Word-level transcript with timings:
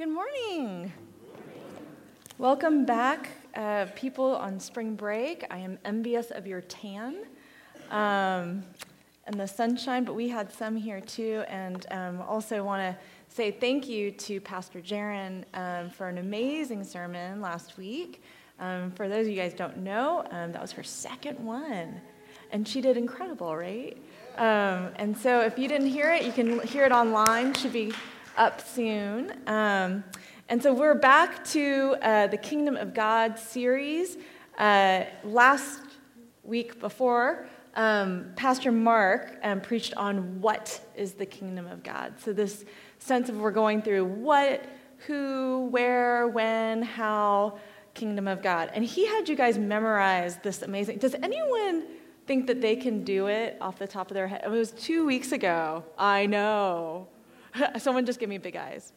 Good 0.00 0.08
morning. 0.08 0.90
Welcome 2.38 2.86
back, 2.86 3.28
uh, 3.54 3.84
people 3.94 4.34
on 4.34 4.58
spring 4.58 4.94
break. 4.94 5.44
I 5.50 5.58
am 5.58 5.78
envious 5.84 6.30
of 6.30 6.46
your 6.46 6.62
tan 6.62 7.16
um, 7.90 8.62
and 9.26 9.34
the 9.34 9.46
sunshine, 9.46 10.04
but 10.04 10.14
we 10.14 10.26
had 10.26 10.50
some 10.50 10.74
here 10.74 11.02
too. 11.02 11.44
And 11.48 11.84
um, 11.90 12.22
also 12.22 12.64
want 12.64 12.80
to 12.80 12.96
say 13.28 13.50
thank 13.50 13.90
you 13.90 14.10
to 14.12 14.40
Pastor 14.40 14.80
Jaron 14.80 15.44
um, 15.52 15.90
for 15.90 16.08
an 16.08 16.16
amazing 16.16 16.82
sermon 16.82 17.42
last 17.42 17.76
week. 17.76 18.22
Um, 18.58 18.92
for 18.92 19.06
those 19.06 19.26
of 19.26 19.32
you 19.32 19.38
guys 19.38 19.52
don't 19.52 19.76
know, 19.76 20.24
um, 20.30 20.50
that 20.52 20.62
was 20.62 20.72
her 20.72 20.82
second 20.82 21.38
one, 21.38 22.00
and 22.52 22.66
she 22.66 22.80
did 22.80 22.96
incredible, 22.96 23.54
right? 23.54 23.98
Um, 24.38 24.92
and 24.96 25.14
so 25.14 25.42
if 25.42 25.58
you 25.58 25.68
didn't 25.68 25.88
hear 25.88 26.10
it, 26.10 26.24
you 26.24 26.32
can 26.32 26.60
hear 26.60 26.86
it 26.86 26.92
online. 26.92 27.52
Should 27.52 27.74
be 27.74 27.92
up 28.40 28.66
soon. 28.66 29.34
Um, 29.46 30.02
and 30.48 30.62
so 30.62 30.72
we're 30.72 30.94
back 30.94 31.44
to 31.48 31.94
uh, 32.00 32.26
the 32.28 32.38
Kingdom 32.38 32.74
of 32.74 32.94
God 32.94 33.38
series. 33.38 34.16
Uh, 34.56 35.04
last 35.24 35.82
week 36.42 36.80
before, 36.80 37.46
um, 37.74 38.32
Pastor 38.36 38.72
Mark 38.72 39.38
um, 39.42 39.60
preached 39.60 39.92
on 39.94 40.40
what 40.40 40.80
is 40.96 41.12
the 41.12 41.26
kingdom 41.26 41.66
of 41.66 41.82
God. 41.82 42.14
So, 42.18 42.32
this 42.32 42.64
sense 42.98 43.28
of 43.28 43.36
we're 43.36 43.50
going 43.50 43.82
through 43.82 44.06
what, 44.06 44.64
who, 45.06 45.68
where, 45.70 46.26
when, 46.26 46.80
how, 46.80 47.58
kingdom 47.92 48.26
of 48.26 48.42
God. 48.42 48.70
And 48.72 48.82
he 48.82 49.06
had 49.06 49.28
you 49.28 49.36
guys 49.36 49.58
memorize 49.58 50.38
this 50.38 50.62
amazing. 50.62 50.96
Does 50.96 51.14
anyone 51.22 51.84
think 52.26 52.46
that 52.46 52.62
they 52.62 52.74
can 52.74 53.04
do 53.04 53.26
it 53.26 53.58
off 53.60 53.78
the 53.78 53.86
top 53.86 54.10
of 54.10 54.14
their 54.14 54.28
head? 54.28 54.40
It 54.44 54.50
was 54.50 54.72
two 54.72 55.04
weeks 55.04 55.30
ago. 55.30 55.84
I 55.98 56.24
know. 56.24 57.06
Someone 57.78 58.06
just 58.06 58.18
give 58.18 58.28
me 58.28 58.38
big 58.38 58.56
eyes. 58.56 58.92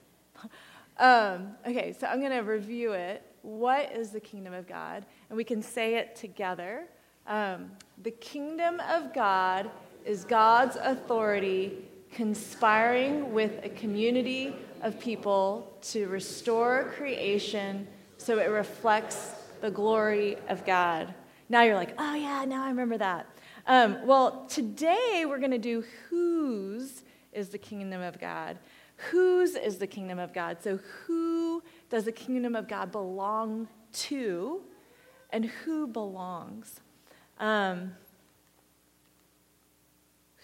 Um, 0.97 1.55
okay, 1.67 1.95
so 1.99 2.07
I'm 2.07 2.19
going 2.19 2.31
to 2.31 2.39
review 2.39 2.93
it. 2.93 3.23
What 3.41 3.91
is 3.93 4.11
the 4.11 4.19
kingdom 4.19 4.53
of 4.53 4.67
God? 4.67 5.05
And 5.29 5.37
we 5.37 5.43
can 5.43 5.61
say 5.61 5.95
it 5.95 6.15
together. 6.15 6.85
Um, 7.27 7.71
the 8.03 8.11
kingdom 8.11 8.81
of 8.89 9.13
God 9.13 9.69
is 10.05 10.23
God's 10.23 10.75
authority 10.75 11.77
conspiring 12.11 13.33
with 13.33 13.63
a 13.63 13.69
community 13.69 14.55
of 14.81 14.99
people 14.99 15.75
to 15.81 16.07
restore 16.07 16.91
creation 16.95 17.87
so 18.17 18.39
it 18.39 18.49
reflects 18.49 19.31
the 19.61 19.71
glory 19.71 20.37
of 20.49 20.65
God. 20.65 21.13
Now 21.49 21.63
you're 21.63 21.75
like, 21.75 21.95
oh, 21.97 22.15
yeah, 22.15 22.45
now 22.45 22.63
I 22.63 22.69
remember 22.69 22.97
that. 22.97 23.27
Um, 23.65 24.05
well, 24.05 24.45
today 24.47 25.23
we're 25.27 25.39
going 25.39 25.51
to 25.51 25.57
do 25.57 25.83
whose 26.09 27.03
is 27.35 27.49
the 27.49 27.57
kingdom 27.57 28.01
of 28.01 28.19
God. 28.19 28.57
Whose 29.11 29.55
is 29.55 29.77
the 29.77 29.87
kingdom 29.87 30.19
of 30.19 30.33
God? 30.33 30.57
So, 30.61 30.79
who 31.05 31.63
does 31.89 32.05
the 32.05 32.11
kingdom 32.11 32.55
of 32.55 32.67
God 32.67 32.91
belong 32.91 33.67
to, 33.93 34.61
and 35.31 35.45
who 35.45 35.87
belongs? 35.87 36.79
Um, 37.39 37.93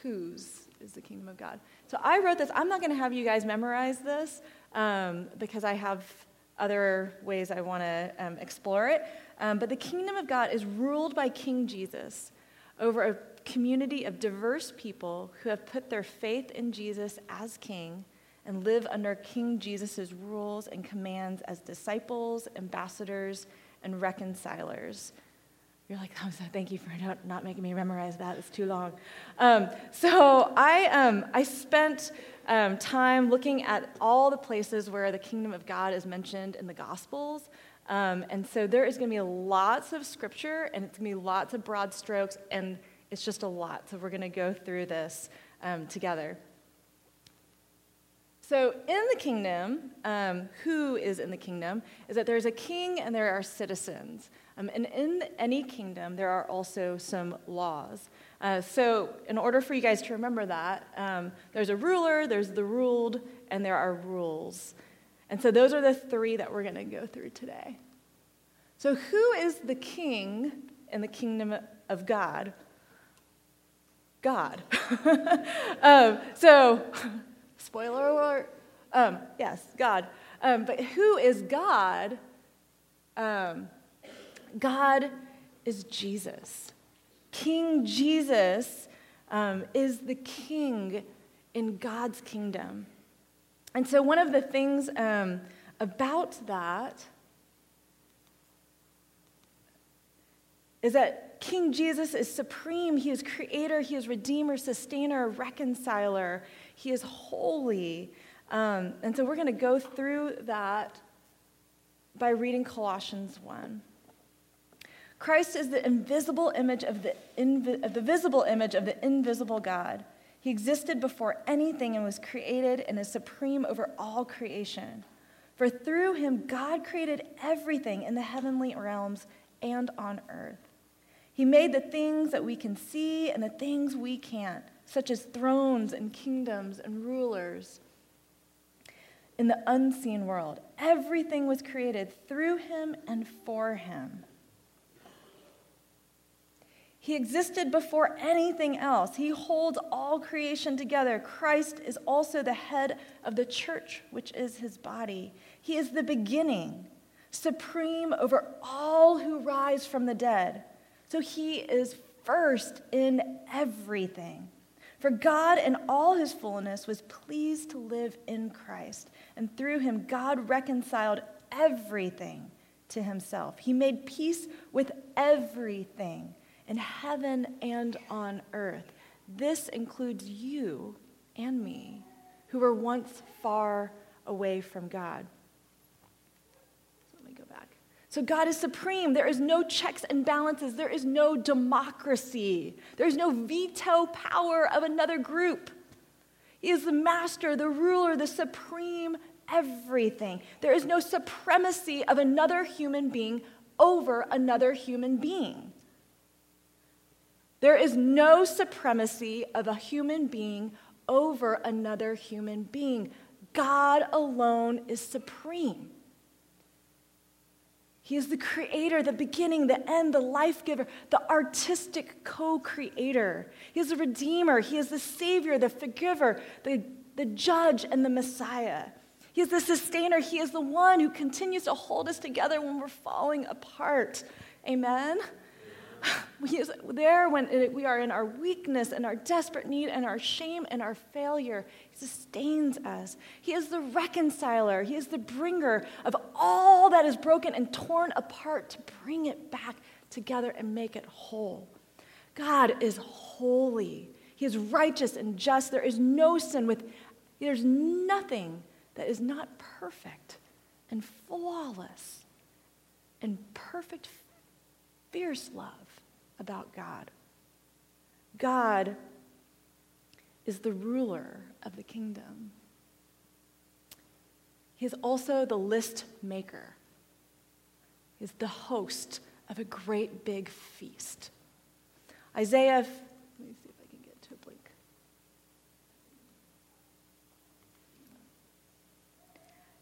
whose 0.02 0.68
is 0.82 0.94
the 0.94 1.02
kingdom 1.02 1.28
of 1.28 1.38
God? 1.38 1.60
So, 1.88 2.00
I 2.04 2.20
wrote 2.20 2.40
this. 2.40 2.50
I'm 2.56 2.68
not 2.68 2.82
going 2.82 2.92
to 2.92 2.98
have 2.98 3.14
you 3.14 3.24
guys 3.24 3.46
memorize 3.46 4.00
this 4.00 4.42
um, 4.74 5.28
because 5.38 5.64
I 5.64 5.74
have 5.74 6.04
other 6.58 7.14
ways 7.24 7.52
I 7.52 7.62
want 7.62 7.84
to 7.84 8.12
um, 8.20 8.38
explore 8.40 8.90
it. 8.90 9.04
Um, 9.40 9.60
but 9.60 9.70
the 9.70 9.76
kingdom 9.76 10.18
of 10.18 10.28
God 10.28 10.52
is 10.52 10.66
ruled 10.66 11.16
by 11.16 11.30
King 11.30 11.68
Jesus 11.68 12.32
over 12.80 13.04
a 13.04 13.14
community 13.46 14.06
of 14.06 14.20
diverse 14.20 14.74
people 14.78 15.32
who 15.42 15.50
have 15.50 15.66
put 15.66 15.90
their 15.90 16.04
faith 16.04 16.52
in 16.52 16.72
Jesus 16.72 17.20
as 17.30 17.58
king 17.58 18.06
and 18.46 18.64
live 18.64 18.88
under 18.90 19.16
King 19.16 19.60
Jesus' 19.60 20.12
rules 20.12 20.68
and 20.68 20.84
commands 20.84 21.42
as 21.44 21.60
disciples, 21.60 22.48
ambassadors, 22.56 23.46
and 23.84 24.02
reconcilers. 24.02 25.14
You're 25.88 26.00
like, 26.00 26.12
oh, 26.24 26.30
thank 26.54 26.72
you 26.72 26.78
for 26.78 26.90
not, 27.02 27.26
not 27.26 27.44
making 27.44 27.64
me 27.64 27.74
memorize 27.74 28.18
that. 28.18 28.38
It's 28.38 28.50
too 28.50 28.66
long. 28.66 28.94
Um, 29.38 29.70
so 29.92 30.54
I, 30.56 30.86
um, 30.88 31.26
I 31.34 31.44
spent 31.44 32.12
um, 32.48 32.78
time 32.78 33.30
looking 33.30 33.64
at 33.64 33.96
all 34.00 34.30
the 34.30 34.38
places 34.38 34.90
where 34.90 35.12
the 35.12 35.20
kingdom 35.20 35.54
of 35.54 35.66
God 35.66 35.94
is 35.94 36.06
mentioned 36.06 36.56
in 36.56 36.68
the 36.68 36.74
Gospels. 36.74 37.50
Um, 37.88 38.24
and 38.30 38.46
so 38.46 38.68
there 38.68 38.86
is 38.86 38.98
going 38.98 39.10
to 39.10 39.16
be 39.16 39.22
lots 39.22 39.94
of 39.94 40.06
scripture, 40.06 40.70
and 40.74 40.86
it's 40.86 40.98
going 40.98 41.12
to 41.12 41.18
be 41.18 41.24
lots 41.24 41.56
of 41.56 41.64
broad 41.64 41.94
strokes, 41.94 42.38
and 42.52 42.78
it's 43.12 43.24
just 43.24 43.44
a 43.44 43.48
lot. 43.48 43.90
So 43.90 43.98
we're 43.98 44.10
going 44.10 44.22
to 44.22 44.30
go 44.30 44.54
through 44.54 44.88
this 44.88 45.30
um, 45.62 45.88
together. 45.88 46.38
So, 48.50 48.74
in 48.88 49.06
the 49.12 49.16
kingdom, 49.20 49.92
um, 50.04 50.50
who 50.64 50.96
is 50.96 51.20
in 51.20 51.30
the 51.30 51.38
kingdom 51.38 51.84
is 52.08 52.16
that 52.16 52.26
there's 52.26 52.46
a 52.46 52.52
king 52.52 53.00
and 53.00 53.14
there 53.14 53.30
are 53.30 53.44
citizens. 53.44 54.32
Um, 54.58 54.72
and 54.74 54.88
in 54.88 55.22
any 55.38 55.62
kingdom, 55.62 56.16
there 56.16 56.30
are 56.30 56.46
also 56.46 56.98
some 56.98 57.38
laws. 57.46 58.10
Uh, 58.42 58.60
so, 58.60 59.14
in 59.28 59.38
order 59.38 59.62
for 59.62 59.76
you 59.76 59.82
guys 59.82 60.02
to 60.02 60.14
remember 60.14 60.48
that, 60.48 60.88
um, 60.98 61.32
there's 61.54 61.70
a 61.70 61.76
ruler, 61.76 62.26
there's 62.26 62.50
the 62.50 62.64
ruled, 62.64 63.22
and 63.52 63.64
there 63.64 63.78
are 63.78 63.94
rules. 63.94 64.74
And 65.30 65.40
so, 65.40 65.52
those 65.52 65.72
are 65.72 65.82
the 65.82 65.94
three 65.94 66.36
that 66.36 66.52
we're 66.52 66.64
going 66.64 66.74
to 66.74 66.84
go 66.86 67.06
through 67.06 67.30
today. 67.30 67.78
So, 68.80 68.96
who 68.96 69.32
is 69.34 69.58
the 69.58 69.76
king 69.76 70.54
in 70.92 71.02
the 71.02 71.08
kingdom 71.08 71.54
of 71.88 72.08
God? 72.08 72.54
God. 74.22 74.62
um, 75.82 76.20
so, 76.34 76.86
spoiler 77.58 78.08
alert. 78.08 78.54
Um, 78.92 79.20
yes, 79.38 79.66
God. 79.78 80.08
Um, 80.42 80.66
but 80.66 80.80
who 80.80 81.18
is 81.18 81.42
God? 81.44 82.18
Um, 83.16 83.70
God 84.58 85.12
is 85.66 85.84
Jesus. 85.86 86.74
King 87.32 87.86
Jesus 87.86 88.88
um, 89.30 89.66
is 89.74 90.00
the 90.00 90.16
king 90.16 91.04
in 91.54 91.78
God's 91.78 92.22
kingdom. 92.22 92.88
And 93.76 93.88
so, 93.88 94.02
one 94.02 94.18
of 94.18 94.32
the 94.32 94.42
things 94.42 94.90
um, 94.96 95.42
about 95.80 96.36
that 96.48 97.06
is 100.82 100.94
that 100.94 101.29
King 101.40 101.72
Jesus 101.72 102.14
is 102.14 102.34
supreme. 102.34 102.98
He 102.98 103.10
is 103.10 103.24
creator, 103.24 103.82
he 103.82 103.96
is 103.96 104.08
redeemer, 104.08 104.58
sustainer, 104.58 105.30
reconciler. 105.30 106.44
He 106.76 106.92
is 106.92 107.02
holy. 107.02 108.12
Um, 108.52 108.94
and 109.04 109.16
so 109.16 109.24
we're 109.24 109.36
going 109.36 109.48
to 109.48 109.52
go 109.54 109.80
through 109.80 110.38
that 110.42 111.00
by 112.18 112.30
reading 112.30 112.64
Colossians 112.64 113.40
1. 113.44 113.82
Christ 115.20 115.56
is 115.56 115.70
the 115.70 115.86
invisible 115.86 116.52
image 116.56 116.84
of 116.84 117.04
the, 117.04 117.14
of 117.84 117.94
the 117.94 118.02
visible 118.02 118.44
image 118.44 118.74
of 118.74 118.86
the 118.86 119.04
invisible 119.06 119.60
God. 119.60 120.06
He 120.40 120.50
existed 120.50 121.02
before 121.02 121.38
anything 121.46 121.96
and 121.96 122.06
was 122.06 122.20
created 122.20 122.82
and 122.82 122.98
is 122.98 123.12
supreme 123.12 123.66
over 123.66 123.90
all 123.98 124.24
creation. 124.24 125.04
For 125.56 125.70
through 125.70 126.14
him, 126.14 126.48
God 126.48 126.86
created 126.86 127.24
everything 127.44 128.04
in 128.04 128.16
the 128.16 128.22
heavenly 128.22 128.74
realms 128.76 129.28
and 129.62 129.90
on 129.98 130.22
earth. 130.30 130.70
He 131.40 131.46
made 131.46 131.72
the 131.72 131.80
things 131.80 132.32
that 132.32 132.44
we 132.44 132.58
can 132.58 132.76
see 132.76 133.32
and 133.32 133.42
the 133.42 133.48
things 133.48 133.96
we 133.96 134.18
can't, 134.18 134.66
such 134.86 135.10
as 135.10 135.22
thrones 135.22 135.94
and 135.94 136.12
kingdoms 136.12 136.80
and 136.80 137.06
rulers 137.06 137.80
in 139.38 139.48
the 139.48 139.64
unseen 139.66 140.26
world. 140.26 140.60
Everything 140.78 141.48
was 141.48 141.62
created 141.62 142.12
through 142.28 142.58
him 142.58 142.94
and 143.08 143.26
for 143.46 143.76
him. 143.76 144.26
He 147.00 147.16
existed 147.16 147.72
before 147.72 148.18
anything 148.20 148.78
else. 148.78 149.16
He 149.16 149.30
holds 149.30 149.80
all 149.94 150.20
creation 150.20 150.76
together. 150.76 151.20
Christ 151.20 151.80
is 151.80 151.98
also 152.06 152.44
the 152.44 152.54
head 152.54 153.00
of 153.24 153.38
the 153.38 153.46
church, 153.46 154.04
which 154.12 154.34
is 154.34 154.58
his 154.58 154.78
body. 154.78 155.32
He 155.62 155.78
is 155.78 155.92
the 155.92 156.04
beginning, 156.04 156.88
supreme 157.32 158.14
over 158.20 158.56
all 158.62 159.20
who 159.20 159.40
rise 159.40 159.88
from 159.88 160.06
the 160.06 160.14
dead. 160.14 160.66
So 161.10 161.20
he 161.20 161.56
is 161.56 161.96
first 162.24 162.82
in 162.92 163.40
everything. 163.52 164.48
For 165.00 165.10
God, 165.10 165.58
in 165.58 165.76
all 165.88 166.16
his 166.16 166.34
fullness, 166.34 166.86
was 166.86 167.02
pleased 167.02 167.72
to 167.72 167.78
live 167.78 168.18
in 168.28 168.50
Christ, 168.50 169.10
and 169.36 169.56
through 169.58 169.80
him, 169.80 170.06
God 170.08 170.50
reconciled 170.50 171.22
everything 171.52 172.52
to 172.90 173.02
himself. 173.02 173.60
He 173.60 173.74
made 173.74 174.06
peace 174.06 174.48
with 174.72 174.92
everything 175.16 176.36
in 176.68 176.78
heaven 176.78 177.56
and 177.62 177.98
on 178.10 178.42
earth. 178.54 178.92
This 179.28 179.70
includes 179.70 180.28
you 180.28 180.96
and 181.36 181.64
me, 181.64 182.04
who 182.48 182.60
were 182.60 182.74
once 182.74 183.24
far 183.42 183.92
away 184.28 184.62
from 184.62 184.88
God. 184.88 185.26
So 188.10 188.24
God 188.24 188.48
is 188.48 188.58
supreme. 188.58 189.14
There 189.14 189.28
is 189.28 189.40
no 189.40 189.64
checks 189.64 190.04
and 190.04 190.26
balances. 190.26 190.76
There 190.76 190.90
is 190.90 191.06
no 191.06 191.38
democracy. 191.38 192.76
There 192.98 193.08
is 193.08 193.16
no 193.16 193.30
veto 193.32 194.08
power 194.08 194.68
of 194.68 194.84
another 194.84 195.20
group. 195.20 195.70
He 196.60 196.72
is 196.72 196.86
the 196.86 196.92
master, 196.92 197.56
the 197.56 197.70
ruler, 197.70 198.18
the 198.18 198.28
supreme 198.28 199.16
everything. 199.52 200.42
There 200.62 200.74
is 200.74 200.86
no 200.86 201.00
supremacy 201.00 202.04
of 202.06 202.18
another 202.18 202.64
human 202.64 203.10
being 203.10 203.42
over 203.80 204.26
another 204.32 204.74
human 204.74 205.18
being. 205.18 205.72
There 207.62 207.76
is 207.76 207.96
no 207.96 208.46
supremacy 208.46 209.46
of 209.54 209.68
a 209.68 209.76
human 209.76 210.28
being 210.28 210.72
over 211.08 211.56
another 211.56 212.14
human 212.14 212.64
being. 212.64 213.12
God 213.54 214.04
alone 214.14 214.82
is 214.88 215.02
supreme. 215.02 215.90
He 218.10 218.16
is 218.16 218.26
the 218.26 218.38
creator, 218.38 219.04
the 219.04 219.14
beginning, 219.14 219.68
the 219.68 219.88
end, 219.88 220.16
the 220.16 220.20
life 220.20 220.66
giver, 220.66 220.88
the 221.12 221.30
artistic 221.30 222.24
co 222.24 222.58
creator. 222.58 223.52
He 223.72 223.80
is 223.80 223.90
the 223.90 223.98
redeemer. 223.98 224.62
He 224.62 224.80
is 224.80 224.88
the 224.88 224.98
savior, 224.98 225.60
the 225.60 225.70
forgiver, 225.70 226.42
the, 226.64 226.82
the 227.16 227.26
judge, 227.26 227.86
and 227.86 228.04
the 228.04 228.10
Messiah. 228.10 228.86
He 229.32 229.42
is 229.42 229.50
the 229.50 229.62
sustainer. 229.62 230.20
He 230.22 230.40
is 230.40 230.50
the 230.50 230.60
one 230.60 231.00
who 231.00 231.12
continues 231.12 231.66
to 231.66 231.76
hold 231.76 232.10
us 232.10 232.18
together 232.18 232.60
when 232.60 232.80
we're 232.80 232.88
falling 232.88 233.46
apart. 233.46 234.24
Amen. 234.68 235.20
He 236.48 236.58
is 236.58 236.72
there 236.88 237.28
when 237.28 237.48
uh, 237.48 237.70
we 237.72 237.84
are 237.84 238.00
in 238.00 238.12
our 238.12 238.24
weakness 238.24 238.94
and 238.94 239.06
our 239.06 239.16
desperate 239.16 239.68
need 239.68 239.90
and 239.90 240.06
our 240.06 240.18
shame 240.18 240.66
and 240.72 240.82
our 240.82 240.96
failure. 240.96 241.66
He 241.92 241.98
sustains 241.98 242.78
us. 242.78 243.18
He 243.42 243.54
is 243.54 243.68
the 243.68 243.82
reconciler. 243.82 244.84
He 244.84 244.96
is 244.96 245.08
the 245.08 245.18
bringer 245.18 245.86
of 246.06 246.16
all 246.34 246.90
that 246.92 247.06
is 247.06 247.18
broken 247.18 247.54
and 247.54 247.74
torn 247.74 248.14
apart 248.16 248.70
to 248.70 248.78
bring 249.04 249.26
it 249.26 249.52
back 249.52 249.76
together 250.10 250.52
and 250.52 250.74
make 250.74 250.96
it 250.96 251.06
whole. 251.08 251.68
God 252.36 252.82
is 252.82 252.98
holy. 252.98 254.10
He 254.36 254.46
is 254.46 254.58
righteous 254.58 255.18
and 255.18 255.36
just. 255.36 255.72
There 255.72 255.84
is 255.84 256.00
no 256.00 256.38
sin 256.38 256.68
with 256.68 256.90
there's 257.40 257.64
nothing 257.64 258.64
that 258.96 259.08
is 259.08 259.20
not 259.20 259.58
perfect 259.58 260.38
and 260.92 261.04
flawless 261.04 262.26
and 263.22 263.38
perfect 263.54 264.10
fierce 265.12 265.50
love 265.54 265.89
about 266.40 266.74
God. 266.74 267.12
God 268.38 268.96
is 270.46 270.60
the 270.60 270.72
ruler 270.72 271.42
of 271.64 271.76
the 271.76 271.84
kingdom. 271.84 272.52
He 274.76 274.86
is 274.86 274.96
also 275.02 275.46
the 275.46 275.58
list 275.58 276.06
maker. 276.24 276.76
He 278.18 278.26
is 278.26 278.32
the 278.40 278.48
host 278.48 279.20
of 279.50 279.60
a 279.60 279.64
great 279.64 280.24
big 280.24 280.50
feast. 280.50 281.32
Isaiah, 282.36 282.78
let 282.78 283.48
me 283.48 283.54
see 283.62 283.70
if 283.70 283.76
I 283.82 283.90
can 283.90 284.00
get 284.04 284.22
to 284.22 284.34
a 284.34 284.38
blink. 284.38 284.72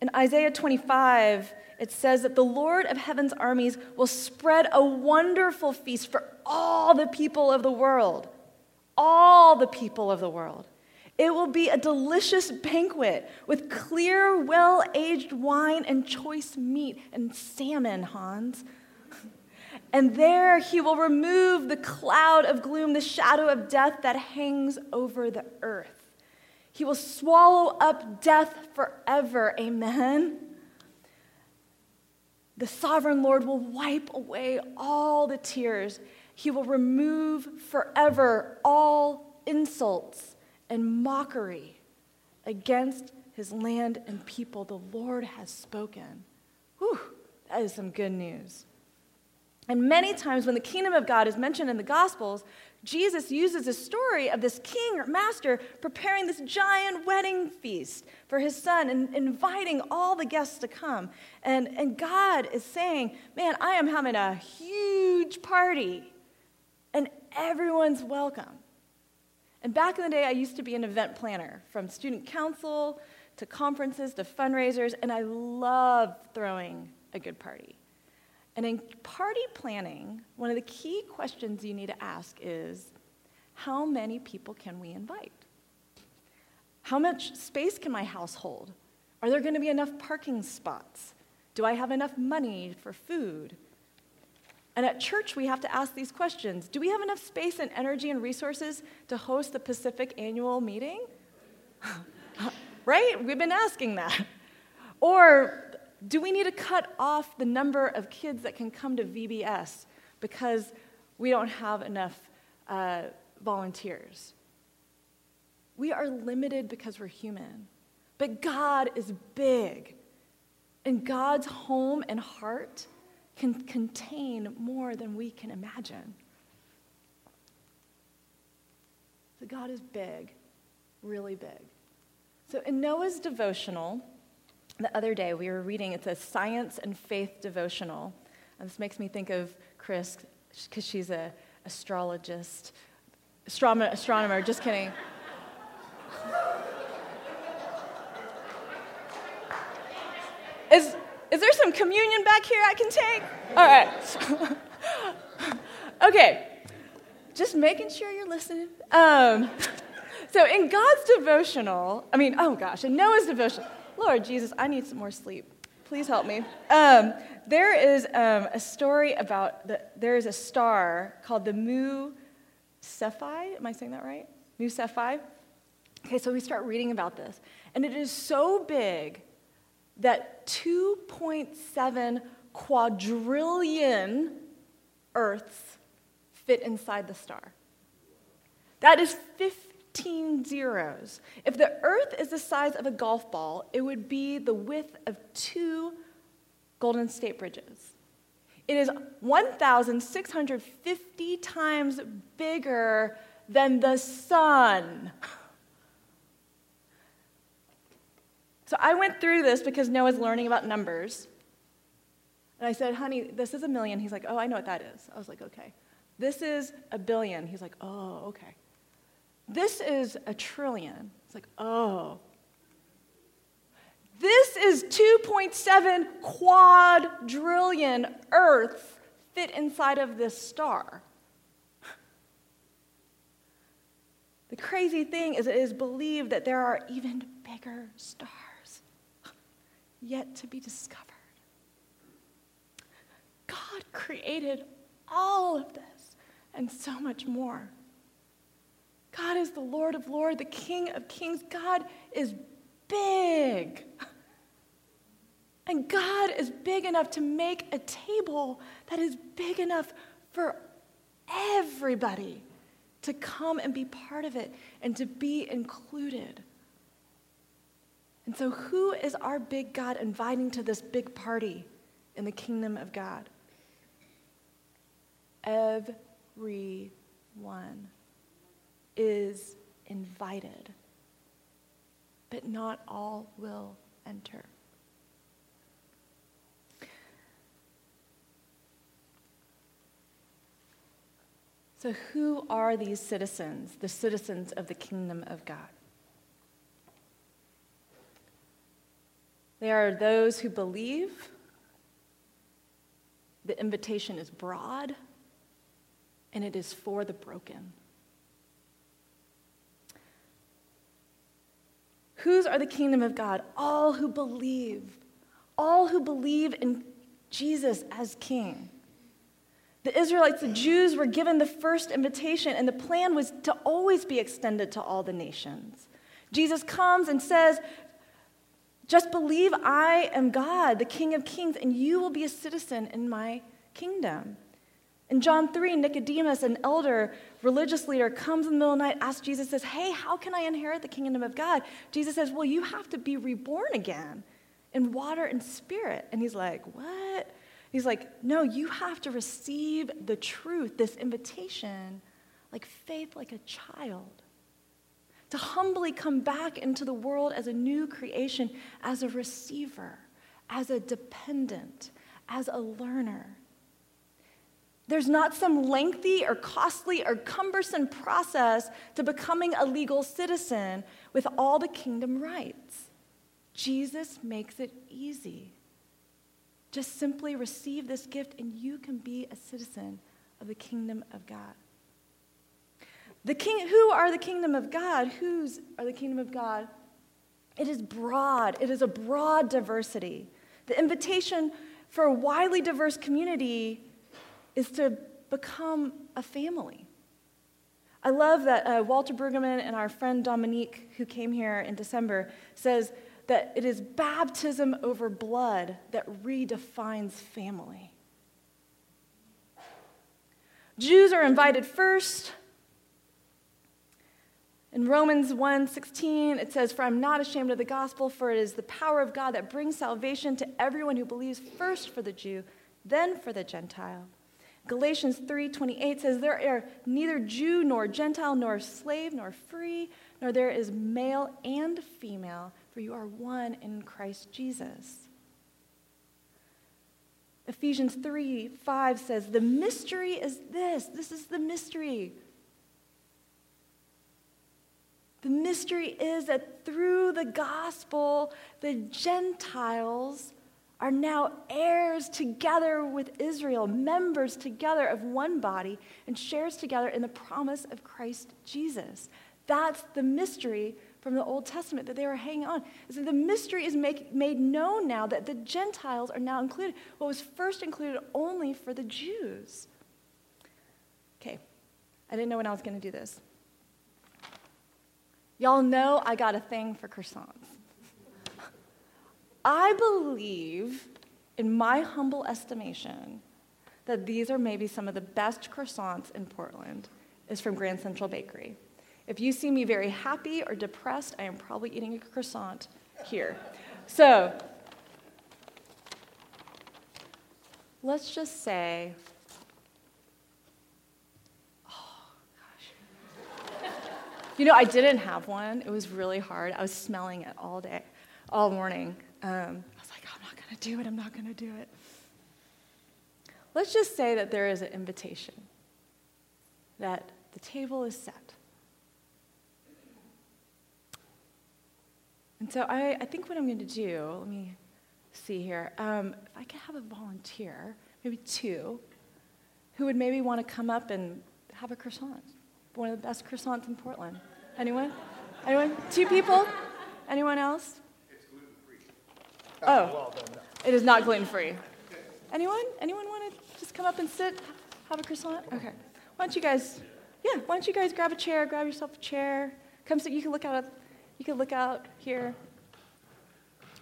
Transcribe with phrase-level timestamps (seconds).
[0.01, 5.73] In Isaiah 25, it says that the Lord of heaven's armies will spread a wonderful
[5.73, 8.27] feast for all the people of the world.
[8.97, 10.65] All the people of the world.
[11.17, 17.35] It will be a delicious banquet with clear, well aged wine and choice meat and
[17.35, 18.63] salmon, Hans.
[19.93, 24.77] And there he will remove the cloud of gloom, the shadow of death that hangs
[24.91, 26.11] over the earth.
[26.71, 29.55] He will swallow up death forever.
[29.59, 30.37] Amen.
[32.57, 35.99] The sovereign Lord will wipe away all the tears.
[36.37, 40.35] He will remove forever all insults
[40.69, 41.81] and mockery
[42.45, 44.63] against his land and people.
[44.63, 46.25] The Lord has spoken.
[46.77, 46.99] Whew,
[47.49, 48.67] that is some good news.
[49.67, 52.43] And many times when the kingdom of God is mentioned in the Gospels,
[52.83, 58.37] Jesus uses a story of this king or master preparing this giant wedding feast for
[58.37, 61.09] his son and inviting all the guests to come.
[61.41, 66.13] And, and God is saying, Man, I am having a huge party,
[67.37, 68.59] everyone's welcome.
[69.61, 72.99] And back in the day, I used to be an event planner from student council
[73.37, 77.77] to conferences to fundraisers, and I love throwing a good party.
[78.55, 82.87] And in party planning, one of the key questions you need to ask is
[83.53, 85.31] how many people can we invite?
[86.81, 88.71] How much space can my house hold?
[89.21, 91.13] Are there going to be enough parking spots?
[91.53, 93.55] Do I have enough money for food?
[94.77, 97.71] And at church, we have to ask these questions Do we have enough space and
[97.75, 101.03] energy and resources to host the Pacific annual meeting?
[102.85, 103.21] right?
[103.21, 104.25] We've been asking that.
[105.01, 105.63] Or
[106.07, 109.87] do we need to cut off the number of kids that can come to VBS
[110.19, 110.71] because
[111.17, 112.29] we don't have enough
[112.67, 113.03] uh,
[113.43, 114.33] volunteers?
[115.75, 117.67] We are limited because we're human.
[118.19, 119.95] But God is big.
[120.85, 122.85] And God's home and heart
[123.37, 126.15] can contain more than we can imagine.
[129.39, 130.33] So God is big,
[131.03, 131.59] really big.
[132.51, 134.01] So in Noah's devotional,
[134.79, 138.13] the other day we were reading, it's a science and faith devotional.
[138.59, 140.17] And this makes me think of Chris,
[140.65, 141.31] because she's a
[141.65, 142.73] astrologist,
[143.45, 144.91] astronomer, astronomer just kidding.
[150.71, 150.95] Is,
[151.31, 153.23] is there some communion back here I can take?
[153.55, 154.67] All right.
[156.03, 156.47] okay,
[157.33, 158.69] just making sure you're listening.
[158.91, 159.49] Um,
[160.31, 163.67] so, in God's devotional, I mean, oh gosh, in Noah's devotional,
[163.97, 165.45] Lord Jesus, I need some more sleep.
[165.85, 166.43] Please help me.
[166.69, 167.13] Um,
[167.45, 172.11] there is um, a story about the, there is a star called the Mu
[172.81, 173.55] Cephei.
[173.55, 174.27] Am I saying that right?
[174.59, 175.19] Mu Cephei.
[176.05, 177.41] Okay, so we start reading about this,
[177.75, 179.21] and it is so big
[179.99, 182.21] that 2.7
[182.53, 184.31] quadrillion
[185.15, 185.77] Earths
[186.33, 187.53] fit inside the star.
[188.79, 191.19] That is 15 zeros.
[191.45, 194.95] If the Earth is the size of a golf ball, it would be the width
[195.07, 195.93] of two
[196.79, 197.95] Golden State Bridges.
[198.67, 201.99] It is 1,650 times
[202.37, 203.17] bigger
[203.49, 205.11] than the sun.
[208.67, 211.29] So I went through this because Noah's learning about numbers.
[212.59, 213.97] And I said, honey, this is a million.
[213.97, 215.09] He's like, oh, I know what that is.
[215.15, 215.73] I was like, okay.
[216.19, 217.47] This is a billion.
[217.47, 218.55] He's like, oh, okay.
[219.47, 221.11] This is a trillion.
[221.25, 222.19] It's like, oh.
[224.19, 228.83] This is 2.7 quadrillion Earths
[229.33, 231.03] fit inside of this star.
[234.49, 238.31] The crazy thing is, it is believed that there are even bigger stars
[240.01, 241.03] yet to be discovered.
[243.47, 244.65] God created
[245.07, 246.15] all of this
[246.53, 247.69] and so much more.
[249.15, 251.41] God is the Lord of Lords, the King of Kings.
[251.49, 252.33] God is
[252.87, 253.83] big.
[255.65, 259.93] And God is big enough to make a table that is big enough
[260.31, 260.55] for
[261.29, 262.41] everybody
[263.01, 266.43] to come and be part of it and to be included.
[268.27, 271.65] And so, who is our big God inviting to this big party
[272.17, 273.29] in the kingdom of God?
[275.45, 276.91] Everyone
[278.97, 279.55] is
[279.85, 280.73] invited,
[282.29, 284.43] but not all will enter.
[291.77, 295.76] So, who are these citizens, the citizens of the kingdom of God?
[299.59, 301.29] They are those who believe.
[303.45, 304.95] The invitation is broad
[306.33, 307.73] and it is for the broken.
[312.15, 313.41] Whose are the kingdom of God?
[313.55, 314.97] All who believe.
[315.57, 316.83] All who believe in
[317.29, 318.69] Jesus as king.
[319.83, 324.03] The Israelites, the Jews, were given the first invitation, and the plan was to always
[324.03, 325.87] be extended to all the nations.
[326.33, 327.59] Jesus comes and says,
[328.87, 332.87] Just believe I am God, the King of Kings, and you will be a citizen
[332.93, 333.41] in my
[333.73, 334.37] kingdom.
[335.09, 338.97] In John 3, Nicodemus, an elder religious leader, comes in the middle of the night,
[338.99, 341.61] asks Jesus, says, Hey, how can I inherit the kingdom of God?
[341.91, 344.23] Jesus says, Well, you have to be reborn again
[344.73, 346.07] in water and spirit.
[346.11, 347.31] And he's like, What?
[347.71, 352.01] He's like, No, you have to receive the truth, this invitation,
[352.51, 354.23] like faith, like a child.
[355.31, 358.49] To humbly come back into the world as a new creation,
[358.81, 359.99] as a receiver,
[360.49, 361.91] as a dependent,
[362.29, 363.37] as a learner.
[364.87, 371.27] There's not some lengthy or costly or cumbersome process to becoming a legal citizen with
[371.37, 372.85] all the kingdom rights.
[373.53, 375.51] Jesus makes it easy.
[376.71, 379.99] Just simply receive this gift, and you can be a citizen
[380.39, 381.55] of the kingdom of God.
[383.27, 385.09] The king, who are the kingdom of God?
[385.19, 386.69] Whose are the kingdom of God?
[387.57, 388.55] It is broad.
[388.61, 390.29] It is a broad diversity.
[390.67, 391.51] The invitation
[391.89, 393.83] for a widely diverse community
[394.55, 394.97] is to
[395.29, 396.87] become a family.
[398.01, 402.31] I love that uh, Walter Brueggemann and our friend Dominique, who came here in December,
[402.55, 402.93] says
[403.27, 407.91] that it is baptism over blood that redefines family.
[410.79, 412.31] Jews are invited first.
[414.71, 418.53] In Romans 1:16 it says for I'm not ashamed of the gospel for it is
[418.53, 422.43] the power of God that brings salvation to everyone who believes first for the Jew
[422.85, 424.07] then for the Gentile.
[424.67, 429.89] Galatians 3:28 says there are neither Jew nor Gentile nor slave nor free
[430.21, 435.07] nor there is male and female for you are one in Christ Jesus.
[437.47, 440.85] Ephesians 3 5 says, The mystery is this.
[440.85, 442.13] This is the mystery.
[445.21, 450.33] The mystery is that through the gospel, the Gentiles
[450.79, 457.01] are now heirs together with Israel, members together of one body, and shares together in
[457.01, 459.09] the promise of Christ Jesus.
[459.47, 462.63] That's the mystery from the Old Testament that they were hanging on.
[462.91, 466.75] So the mystery is make, made known now that the Gentiles are now included.
[466.97, 469.67] What was first included only for the Jews.
[471.21, 471.39] Okay,
[472.11, 473.19] I didn't know when I was going to do this.
[475.39, 477.45] Y'all know I got a thing for croissants.
[479.45, 480.87] I believe,
[481.37, 483.21] in my humble estimation,
[483.85, 486.89] that these are maybe some of the best croissants in Portland,
[487.29, 488.57] is from Grand Central Bakery.
[489.05, 492.67] If you see me very happy or depressed, I am probably eating a croissant
[493.05, 493.37] here.
[493.85, 494.33] So,
[497.83, 498.93] let's just say,
[501.69, 503.71] oh gosh.
[504.37, 505.63] You know, I didn't have one.
[505.63, 506.53] It was really hard.
[506.53, 507.81] I was smelling it all day.
[508.29, 508.95] all morning.
[509.23, 510.85] Um, I was like, I'm not going to do it.
[510.85, 511.67] I'm not going to do it.
[513.55, 515.33] Let's just say that there is an invitation,
[516.77, 518.33] that the table is set.
[522.39, 524.55] And so I, I think what I'm going to do, let me
[525.13, 525.71] see here.
[525.79, 528.79] Um, if I could have a volunteer, maybe two,
[529.77, 532.23] who would maybe want to come up and have a croissant.
[532.77, 534.19] One of the best croissants in Portland.
[534.55, 534.93] Anyone?
[535.47, 535.75] Anyone?
[535.89, 536.45] Two people?
[537.09, 537.79] Anyone else?
[538.11, 538.77] It's gluten free.
[539.63, 541.55] Oh, well done, it is not gluten free.
[542.31, 542.61] Anyone?
[542.79, 544.39] Anyone want to just come up and sit,
[544.91, 545.43] have a croissant?
[545.51, 545.71] Okay.
[546.17, 546.79] Why don't you guys?
[547.25, 547.41] Yeah.
[547.47, 548.45] Why don't you guys grab a chair?
[548.45, 549.53] Grab yourself a chair.
[549.87, 550.11] Come sit.
[550.11, 550.65] You can look out.
[551.17, 552.35] You can look out here.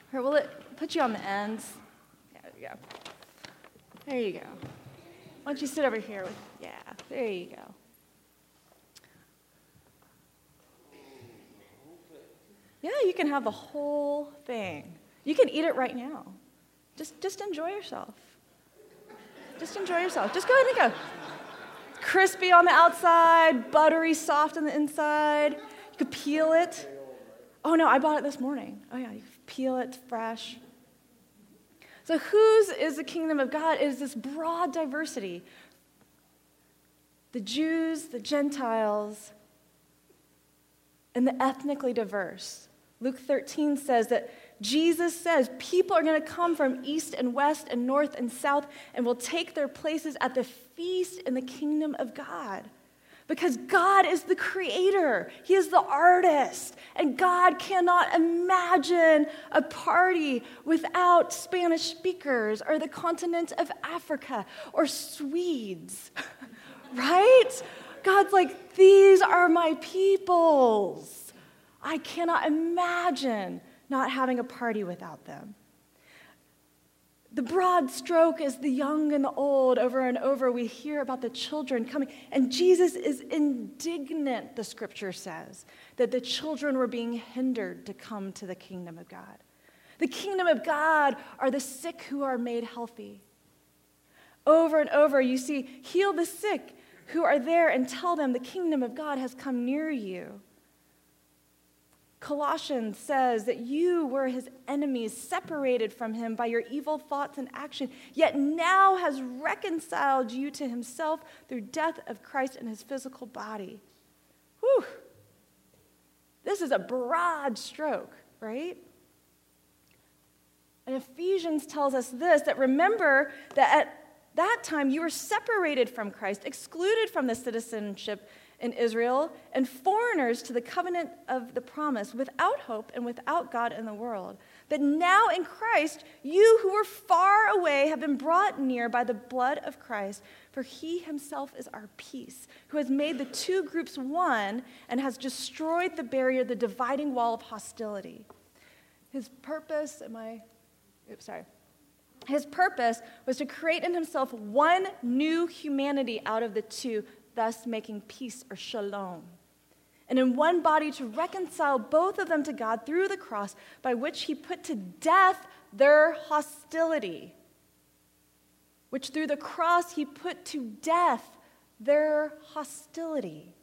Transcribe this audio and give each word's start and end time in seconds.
Here, 0.09 0.21
will 0.21 0.35
it 0.35 0.49
put 0.77 0.95
you 0.95 1.01
on 1.01 1.11
the 1.11 1.21
ends? 1.21 1.73
Yeah, 2.33 2.39
There 2.45 2.61
you 2.61 2.67
go. 2.69 2.75
There 4.05 4.19
you 4.21 4.31
go. 4.39 4.47
Why 5.43 5.51
don't 5.51 5.59
you 5.59 5.67
sit 5.67 5.83
over 5.83 5.99
here? 5.99 6.23
With, 6.23 6.37
yeah. 6.61 6.69
There 7.09 7.27
you 7.27 7.47
go. 7.47 7.64
Yeah, 12.85 12.91
you 13.03 13.13
can 13.13 13.27
have 13.29 13.43
the 13.43 13.49
whole 13.49 14.25
thing. 14.45 14.93
You 15.23 15.33
can 15.33 15.49
eat 15.49 15.65
it 15.65 15.75
right 15.75 15.95
now. 15.95 16.27
Just, 16.95 17.19
just 17.19 17.41
enjoy 17.41 17.69
yourself. 17.69 18.13
Just 19.59 19.75
enjoy 19.75 20.01
yourself. 20.01 20.31
Just 20.35 20.47
go 20.47 20.53
ahead 20.53 20.67
and 20.67 20.93
go. 20.93 20.99
Crispy 21.99 22.51
on 22.51 22.63
the 22.63 22.71
outside, 22.71 23.71
buttery 23.71 24.13
soft 24.13 24.55
on 24.55 24.65
the 24.65 24.75
inside. 24.75 25.53
You 25.53 25.97
could 25.97 26.11
peel 26.11 26.53
it. 26.53 26.87
Oh 27.63 27.73
no, 27.73 27.87
I 27.87 27.97
bought 27.97 28.19
it 28.19 28.23
this 28.23 28.39
morning. 28.39 28.83
Oh 28.93 28.97
yeah, 28.97 29.13
you 29.13 29.23
peel 29.47 29.77
it 29.77 29.97
fresh. 30.07 30.57
So, 32.03 32.19
whose 32.19 32.69
is 32.69 32.97
the 32.97 33.03
kingdom 33.03 33.39
of 33.39 33.49
God? 33.49 33.79
It 33.79 33.87
is 33.87 33.97
this 33.97 34.13
broad 34.13 34.71
diversity 34.71 35.41
the 37.31 37.39
Jews, 37.39 38.09
the 38.09 38.19
Gentiles, 38.19 39.31
and 41.15 41.27
the 41.27 41.41
ethnically 41.41 41.91
diverse. 41.91 42.69
Luke 43.05 43.19
13 43.19 43.77
says 43.77 44.07
that 44.07 44.33
Jesus 44.61 45.15
says 45.15 45.51
people 45.59 45.95
are 45.95 46.01
going 46.01 46.19
to 46.19 46.27
come 46.27 46.55
from 46.55 46.79
east 46.83 47.13
and 47.13 47.35
west 47.35 47.67
and 47.69 47.85
north 47.85 48.15
and 48.15 48.31
south 48.31 48.65
and 48.95 49.05
will 49.05 49.13
take 49.13 49.53
their 49.53 49.67
places 49.67 50.17
at 50.21 50.33
the 50.33 50.43
feast 50.43 51.19
in 51.19 51.35
the 51.35 51.41
kingdom 51.43 51.95
of 51.99 52.15
God. 52.15 52.63
Because 53.27 53.57
God 53.57 54.07
is 54.07 54.23
the 54.23 54.35
creator, 54.35 55.31
He 55.43 55.53
is 55.53 55.67
the 55.67 55.81
artist, 55.81 56.75
and 56.95 57.15
God 57.15 57.59
cannot 57.59 58.15
imagine 58.15 59.27
a 59.51 59.61
party 59.61 60.41
without 60.63 61.31
Spanish 61.31 61.83
speakers 61.83 62.63
or 62.67 62.79
the 62.79 62.87
continent 62.87 63.53
of 63.59 63.71
Africa 63.83 64.47
or 64.73 64.87
Swedes, 64.87 66.09
right? 66.95 67.51
God's 68.01 68.33
like, 68.33 68.73
these 68.73 69.21
are 69.21 69.47
my 69.47 69.75
peoples. 69.79 71.24
I 71.85 71.99
cannot 71.99 72.47
imagine 72.47 73.61
not 73.89 74.09
having 74.09 74.39
a 74.39 74.43
party 74.43 74.83
without 74.83 75.23
them. 75.25 75.53
The 77.31 77.43
broad 77.43 77.91
stroke 77.91 78.41
is 78.41 78.57
the 78.57 78.69
young 78.69 79.11
and 79.11 79.23
the 79.23 79.31
old. 79.31 79.77
Over 79.77 80.07
and 80.07 80.17
over, 80.17 80.51
we 80.51 80.67
hear 80.67 81.01
about 81.01 81.21
the 81.21 81.29
children 81.29 81.85
coming. 81.85 82.07
And 82.31 82.51
Jesus 82.51 82.95
is 82.95 83.19
indignant, 83.19 84.55
the 84.55 84.63
scripture 84.63 85.11
says, 85.11 85.65
that 85.97 86.11
the 86.11 86.21
children 86.21 86.77
were 86.77 86.87
being 86.87 87.13
hindered 87.13 87.85
to 87.85 87.93
come 87.93 88.31
to 88.33 88.47
the 88.47 88.55
kingdom 88.55 88.97
of 88.97 89.07
God. 89.09 89.43
The 89.99 90.07
kingdom 90.07 90.47
of 90.47 90.63
God 90.63 91.17
are 91.37 91.51
the 91.51 91.59
sick 91.59 92.03
who 92.03 92.23
are 92.23 92.37
made 92.37 92.63
healthy. 92.63 93.21
Over 94.47 94.79
and 94.79 94.89
over, 94.89 95.21
you 95.21 95.37
see, 95.37 95.81
heal 95.83 96.13
the 96.13 96.25
sick 96.25 96.75
who 97.07 97.23
are 97.23 97.37
there 97.37 97.69
and 97.69 97.87
tell 97.87 98.15
them 98.15 98.33
the 98.33 98.39
kingdom 98.39 98.81
of 98.81 98.95
God 98.95 99.17
has 99.17 99.35
come 99.35 99.65
near 99.65 99.91
you. 99.91 100.41
Colossians 102.25 102.97
says 102.97 103.45
that 103.45 103.59
you 103.59 104.07
were 104.07 104.27
his 104.27 104.49
enemies, 104.67 105.15
separated 105.15 105.93
from 105.93 106.15
him 106.15 106.33
by 106.33 106.47
your 106.47 106.63
evil 106.71 106.97
thoughts 106.97 107.37
and 107.37 107.47
action, 107.53 107.87
yet 108.15 108.35
now 108.35 108.95
has 108.95 109.21
reconciled 109.21 110.31
you 110.31 110.49
to 110.49 110.67
himself 110.67 111.19
through 111.47 111.61
death 111.61 111.99
of 112.07 112.23
Christ 112.23 112.55
in 112.55 112.65
his 112.65 112.81
physical 112.81 113.27
body. 113.27 113.79
Whew. 114.59 114.85
This 116.43 116.61
is 116.61 116.71
a 116.71 116.79
broad 116.79 117.59
stroke, 117.59 118.15
right? 118.39 118.75
And 120.87 120.95
Ephesians 120.95 121.67
tells 121.67 121.93
us 121.93 122.09
this 122.09 122.41
that 122.41 122.57
remember 122.57 123.33
that 123.53 123.71
at 123.71 124.05
that 124.33 124.61
time 124.63 124.89
you 124.89 125.01
were 125.01 125.11
separated 125.11 125.91
from 125.91 126.09
Christ, 126.09 126.41
excluded 126.43 127.11
from 127.11 127.27
the 127.27 127.35
citizenship 127.35 128.27
in 128.59 128.71
Israel, 128.73 129.31
and 129.53 129.67
foreigners 129.67 130.41
to 130.43 130.53
the 130.53 130.61
covenant 130.61 131.09
of 131.27 131.53
the 131.53 131.61
promise, 131.61 132.13
without 132.13 132.59
hope 132.61 132.91
and 132.95 133.05
without 133.05 133.51
God 133.51 133.73
in 133.73 133.85
the 133.85 133.93
world. 133.93 134.37
But 134.69 134.81
now 134.81 135.27
in 135.27 135.43
Christ, 135.43 136.03
you 136.23 136.59
who 136.61 136.73
were 136.73 136.83
far 136.83 137.47
away 137.47 137.87
have 137.87 137.99
been 137.99 138.17
brought 138.17 138.59
near 138.59 138.89
by 138.89 139.03
the 139.03 139.13
blood 139.13 139.59
of 139.59 139.79
Christ, 139.79 140.23
for 140.51 140.61
he 140.61 140.99
himself 140.99 141.53
is 141.57 141.67
our 141.73 141.89
peace, 141.97 142.47
who 142.67 142.77
has 142.77 142.89
made 142.89 143.17
the 143.17 143.25
two 143.25 143.63
groups 143.63 143.97
one 143.97 144.63
and 144.89 144.99
has 144.99 145.17
destroyed 145.17 145.95
the 145.95 146.03
barrier, 146.03 146.43
the 146.43 146.55
dividing 146.55 147.13
wall 147.13 147.33
of 147.33 147.41
hostility. 147.41 148.25
His 149.11 149.29
purpose, 149.41 150.01
am 150.03 150.15
I, 150.15 150.41
oops, 151.11 151.25
sorry. 151.25 151.43
His 152.27 152.45
purpose 152.45 153.01
was 153.25 153.37
to 153.37 153.45
create 153.45 153.83
in 153.83 153.93
himself 153.93 154.33
one 154.33 154.87
new 155.03 155.45
humanity 155.45 156.21
out 156.25 156.41
of 156.41 156.53
the 156.53 156.63
two, 156.63 157.03
thus 157.35 157.65
making 157.65 158.01
peace 158.01 158.43
or 158.49 158.55
shalom. 158.55 159.23
And 160.07 160.19
in 160.19 160.35
one 160.35 160.61
body 160.61 160.91
to 160.91 161.07
reconcile 161.07 161.79
both 161.79 162.19
of 162.19 162.27
them 162.27 162.43
to 162.43 162.53
God 162.53 162.85
through 162.85 163.07
the 163.07 163.17
cross, 163.17 163.55
by 163.81 163.93
which 163.93 164.23
he 164.23 164.35
put 164.35 164.63
to 164.65 164.75
death 164.75 165.47
their 165.73 166.13
hostility. 166.13 167.33
Which 168.89 169.09
through 169.09 169.27
the 169.27 169.37
cross 169.37 169.93
he 169.93 170.05
put 170.05 170.45
to 170.45 170.73
death 170.81 171.37
their 171.79 172.33
hostility. 172.53 173.55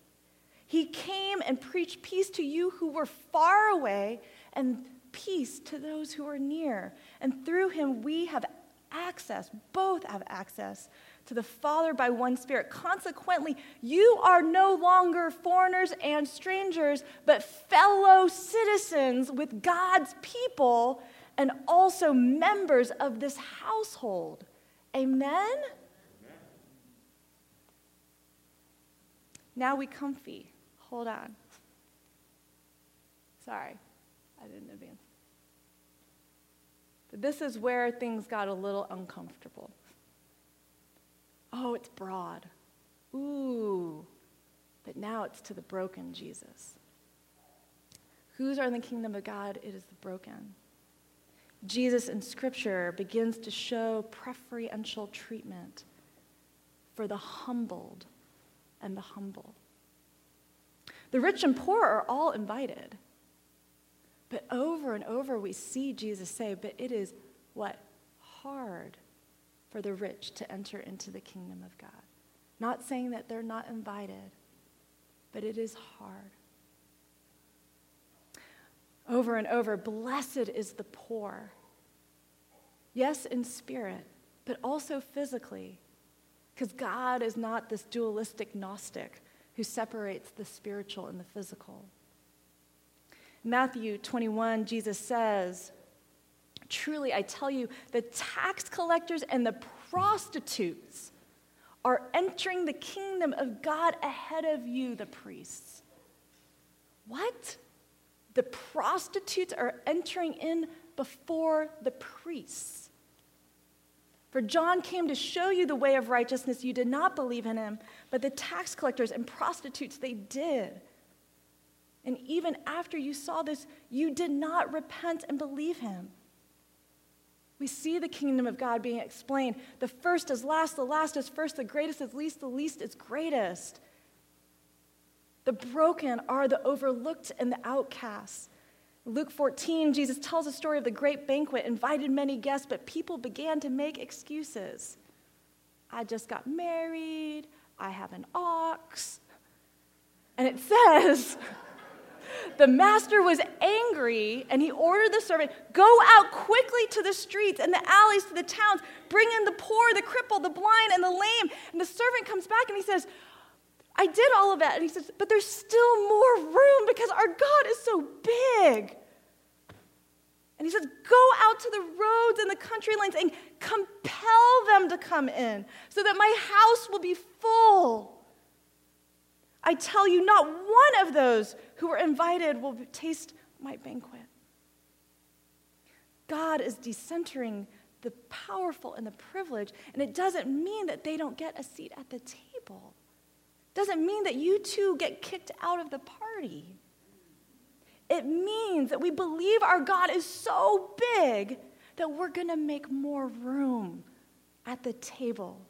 He 0.66 0.86
came 0.86 1.42
and 1.46 1.60
preached 1.60 2.02
peace 2.02 2.30
to 2.30 2.42
you 2.42 2.70
who 2.70 2.88
were 2.88 3.06
far 3.06 3.68
away 3.68 4.20
and 4.54 4.84
peace 5.12 5.58
to 5.60 5.78
those 5.78 6.12
who 6.12 6.26
are 6.26 6.38
near. 6.38 6.94
And 7.20 7.44
through 7.44 7.68
him 7.68 8.02
we 8.02 8.26
have 8.26 8.44
access, 8.90 9.50
both 9.72 10.04
have 10.04 10.22
access 10.26 10.88
to 11.26 11.34
the 11.34 11.42
Father 11.42 11.94
by 11.94 12.10
one 12.10 12.36
Spirit. 12.36 12.70
Consequently, 12.70 13.56
you 13.80 14.20
are 14.22 14.42
no 14.42 14.74
longer 14.74 15.30
foreigners 15.30 15.92
and 16.02 16.26
strangers, 16.26 17.04
but 17.26 17.42
fellow 17.42 18.28
citizens 18.28 19.30
with 19.30 19.62
God's 19.62 20.14
people 20.22 21.02
and 21.38 21.50
also 21.66 22.12
members 22.12 22.90
of 22.92 23.20
this 23.20 23.36
household. 23.36 24.44
Amen? 24.94 25.56
Now 29.54 29.76
we 29.76 29.86
comfy. 29.86 30.50
Hold 30.78 31.08
on. 31.08 31.34
Sorry, 33.44 33.76
I 34.42 34.46
didn't 34.46 34.70
advance. 34.70 35.00
But 37.10 37.20
this 37.20 37.42
is 37.42 37.58
where 37.58 37.90
things 37.90 38.26
got 38.26 38.48
a 38.48 38.54
little 38.54 38.86
uncomfortable. 38.90 39.70
Oh, 41.52 41.74
it's 41.74 41.88
broad. 41.90 42.46
Ooh. 43.14 44.06
But 44.84 44.96
now 44.96 45.24
it's 45.24 45.40
to 45.42 45.54
the 45.54 45.62
broken 45.62 46.12
Jesus. 46.12 46.78
Whose 48.36 48.58
are 48.58 48.66
in 48.66 48.72
the 48.72 48.78
kingdom 48.78 49.14
of 49.14 49.24
God? 49.24 49.58
It 49.62 49.74
is 49.74 49.84
the 49.84 49.94
broken. 49.96 50.54
Jesus 51.66 52.08
in 52.08 52.20
Scripture 52.20 52.92
begins 52.96 53.38
to 53.38 53.50
show 53.50 54.02
preferential 54.10 55.06
treatment 55.08 55.84
for 56.94 57.06
the 57.06 57.16
humbled 57.16 58.06
and 58.80 58.96
the 58.96 59.02
humble. 59.02 59.54
The 61.12 61.20
rich 61.20 61.44
and 61.44 61.54
poor 61.54 61.84
are 61.84 62.04
all 62.08 62.32
invited. 62.32 62.96
But 64.28 64.46
over 64.50 64.94
and 64.94 65.04
over 65.04 65.38
we 65.38 65.52
see 65.52 65.92
Jesus 65.92 66.30
say, 66.30 66.54
but 66.54 66.74
it 66.78 66.90
is 66.90 67.14
what? 67.54 67.78
Hard 68.18 68.96
for 69.72 69.80
the 69.80 69.94
rich 69.94 70.32
to 70.34 70.52
enter 70.52 70.78
into 70.80 71.10
the 71.10 71.20
kingdom 71.20 71.62
of 71.64 71.76
God. 71.78 71.90
Not 72.60 72.84
saying 72.84 73.10
that 73.10 73.28
they're 73.28 73.42
not 73.42 73.68
invited, 73.68 74.36
but 75.32 75.42
it 75.42 75.58
is 75.58 75.74
hard. 75.98 76.30
over 79.08 79.36
and 79.36 79.46
over 79.48 79.76
Blessed 79.76 80.48
is 80.54 80.74
the 80.74 80.84
poor. 80.84 81.52
Yes, 82.94 83.24
in 83.26 83.42
spirit, 83.42 84.06
but 84.44 84.58
also 84.62 85.00
physically. 85.00 85.80
Because 86.54 86.72
God 86.72 87.22
is 87.22 87.36
not 87.36 87.68
this 87.68 87.82
dualistic 87.82 88.54
Gnostic 88.54 89.22
who 89.56 89.62
separates 89.62 90.30
the 90.30 90.44
spiritual 90.44 91.06
and 91.06 91.18
the 91.18 91.24
physical. 91.24 91.84
Matthew 93.44 93.98
21, 93.98 94.66
Jesus 94.66 94.98
says, 94.98 95.72
Truly, 96.72 97.12
I 97.12 97.20
tell 97.20 97.50
you, 97.50 97.68
the 97.90 98.00
tax 98.00 98.66
collectors 98.66 99.22
and 99.24 99.46
the 99.46 99.52
prostitutes 99.90 101.12
are 101.84 102.08
entering 102.14 102.64
the 102.64 102.72
kingdom 102.72 103.34
of 103.34 103.60
God 103.60 103.94
ahead 104.02 104.46
of 104.46 104.66
you, 104.66 104.94
the 104.94 105.04
priests. 105.04 105.82
What? 107.06 107.58
The 108.32 108.44
prostitutes 108.44 109.52
are 109.52 109.74
entering 109.86 110.32
in 110.32 110.66
before 110.96 111.68
the 111.82 111.90
priests. 111.90 112.88
For 114.30 114.40
John 114.40 114.80
came 114.80 115.08
to 115.08 115.14
show 115.14 115.50
you 115.50 115.66
the 115.66 115.76
way 115.76 115.96
of 115.96 116.08
righteousness. 116.08 116.64
You 116.64 116.72
did 116.72 116.86
not 116.86 117.14
believe 117.14 117.44
in 117.44 117.58
him, 117.58 117.80
but 118.10 118.22
the 118.22 118.30
tax 118.30 118.74
collectors 118.74 119.10
and 119.10 119.26
prostitutes, 119.26 119.98
they 119.98 120.14
did. 120.14 120.80
And 122.06 122.16
even 122.24 122.56
after 122.66 122.96
you 122.96 123.12
saw 123.12 123.42
this, 123.42 123.66
you 123.90 124.10
did 124.10 124.30
not 124.30 124.72
repent 124.72 125.26
and 125.28 125.36
believe 125.36 125.76
him. 125.76 126.08
We 127.62 127.68
see 127.68 128.00
the 128.00 128.08
kingdom 128.08 128.48
of 128.48 128.58
God 128.58 128.82
being 128.82 128.98
explained. 128.98 129.54
The 129.78 129.86
first 129.86 130.32
is 130.32 130.42
last, 130.42 130.74
the 130.74 130.82
last 130.82 131.16
is 131.16 131.28
first, 131.28 131.54
the 131.54 131.62
greatest 131.62 132.00
is 132.00 132.12
least, 132.12 132.40
the 132.40 132.48
least 132.48 132.82
is 132.82 132.96
greatest. 132.96 133.78
The 135.44 135.52
broken 135.52 136.20
are 136.28 136.48
the 136.48 136.60
overlooked 136.64 137.30
and 137.38 137.52
the 137.52 137.60
outcasts. 137.62 138.48
Luke 139.04 139.30
14, 139.30 139.92
Jesus 139.92 140.18
tells 140.18 140.48
a 140.48 140.52
story 140.52 140.76
of 140.76 140.82
the 140.82 140.90
great 140.90 141.28
banquet, 141.28 141.64
invited 141.64 142.10
many 142.10 142.36
guests, 142.36 142.66
but 142.68 142.84
people 142.84 143.16
began 143.16 143.60
to 143.60 143.70
make 143.70 143.96
excuses. 143.96 144.96
I 145.88 146.02
just 146.02 146.28
got 146.28 146.48
married, 146.48 147.46
I 147.78 147.90
have 147.90 148.12
an 148.12 148.26
ox. 148.34 149.20
And 150.36 150.48
it 150.48 150.58
says, 150.68 151.38
the 152.58 152.66
master 152.66 153.22
was 153.22 153.40
angry 153.60 154.46
and 154.50 154.60
he 154.62 154.70
ordered 154.70 155.12
the 155.12 155.20
servant, 155.20 155.50
Go 155.72 155.98
out 156.06 156.30
quickly 156.30 156.86
to 156.90 157.02
the 157.02 157.12
streets 157.12 157.60
and 157.60 157.72
the 157.72 157.82
alleys 157.86 158.24
to 158.24 158.34
the 158.34 158.42
towns, 158.42 158.80
bring 159.08 159.28
in 159.38 159.44
the 159.44 159.52
poor, 159.52 159.94
the 159.94 160.02
crippled, 160.02 160.42
the 160.42 160.50
blind, 160.50 160.92
and 160.92 161.02
the 161.02 161.10
lame. 161.10 161.52
And 161.72 161.80
the 161.80 161.86
servant 161.86 162.26
comes 162.26 162.46
back 162.46 162.68
and 162.68 162.76
he 162.76 162.82
says, 162.82 163.06
I 163.96 164.06
did 164.06 164.32
all 164.36 164.52
of 164.52 164.60
that. 164.60 164.74
And 164.74 164.82
he 164.82 164.88
says, 164.88 165.10
But 165.18 165.28
there's 165.28 165.46
still 165.46 166.08
more 166.08 166.36
room 166.46 166.86
because 166.86 167.10
our 167.10 167.26
God 167.26 167.66
is 167.68 167.78
so 167.78 168.06
big. 168.22 168.96
And 170.58 170.66
he 170.66 170.70
says, 170.70 170.86
Go 171.08 171.28
out 171.42 171.60
to 171.60 171.70
the 171.70 171.80
roads 171.80 172.38
and 172.38 172.50
the 172.50 172.56
country 172.56 172.94
lanes 173.00 173.14
and 173.18 173.32
compel 173.60 174.66
them 174.68 174.88
to 174.88 174.98
come 174.98 175.28
in 175.28 175.66
so 175.88 176.02
that 176.02 176.16
my 176.16 176.36
house 176.48 176.88
will 176.90 177.00
be 177.00 177.14
full. 177.14 178.21
I 179.64 179.74
tell 179.74 180.08
you, 180.08 180.24
not 180.24 180.46
one 180.46 181.06
of 181.06 181.14
those 181.14 181.54
who 181.76 181.88
were 181.88 181.96
invited 181.96 182.60
will 182.60 182.76
taste 182.92 183.34
my 183.60 183.76
banquet. 183.76 184.20
God 186.26 186.60
is 186.60 186.74
decentering 186.76 187.66
the 188.00 188.10
powerful 188.28 188.94
and 188.94 189.06
the 189.06 189.12
privileged, 189.12 189.72
and 189.92 190.02
it 190.02 190.14
doesn't 190.14 190.48
mean 190.48 190.86
that 190.86 191.04
they 191.04 191.16
don't 191.16 191.36
get 191.36 191.58
a 191.58 191.62
seat 191.62 191.92
at 191.96 192.10
the 192.10 192.18
table 192.18 192.94
It 193.74 193.74
doesn't 193.74 194.04
mean 194.04 194.24
that 194.24 194.34
you 194.34 194.58
too 194.58 194.96
get 194.98 195.22
kicked 195.22 195.50
out 195.62 195.80
of 195.80 195.90
the 195.90 195.98
party. 195.98 196.76
It 198.10 198.26
means 198.26 198.90
that 198.90 199.00
we 199.00 199.10
believe 199.10 199.62
our 199.62 199.80
God 199.80 200.10
is 200.10 200.24
so 200.24 200.90
big 201.16 201.58
that 201.96 202.10
we're 202.10 202.28
going 202.28 202.48
to 202.48 202.56
make 202.56 202.90
more 202.90 203.28
room 203.28 204.04
at 204.66 204.82
the 204.82 204.92
table. 204.92 205.60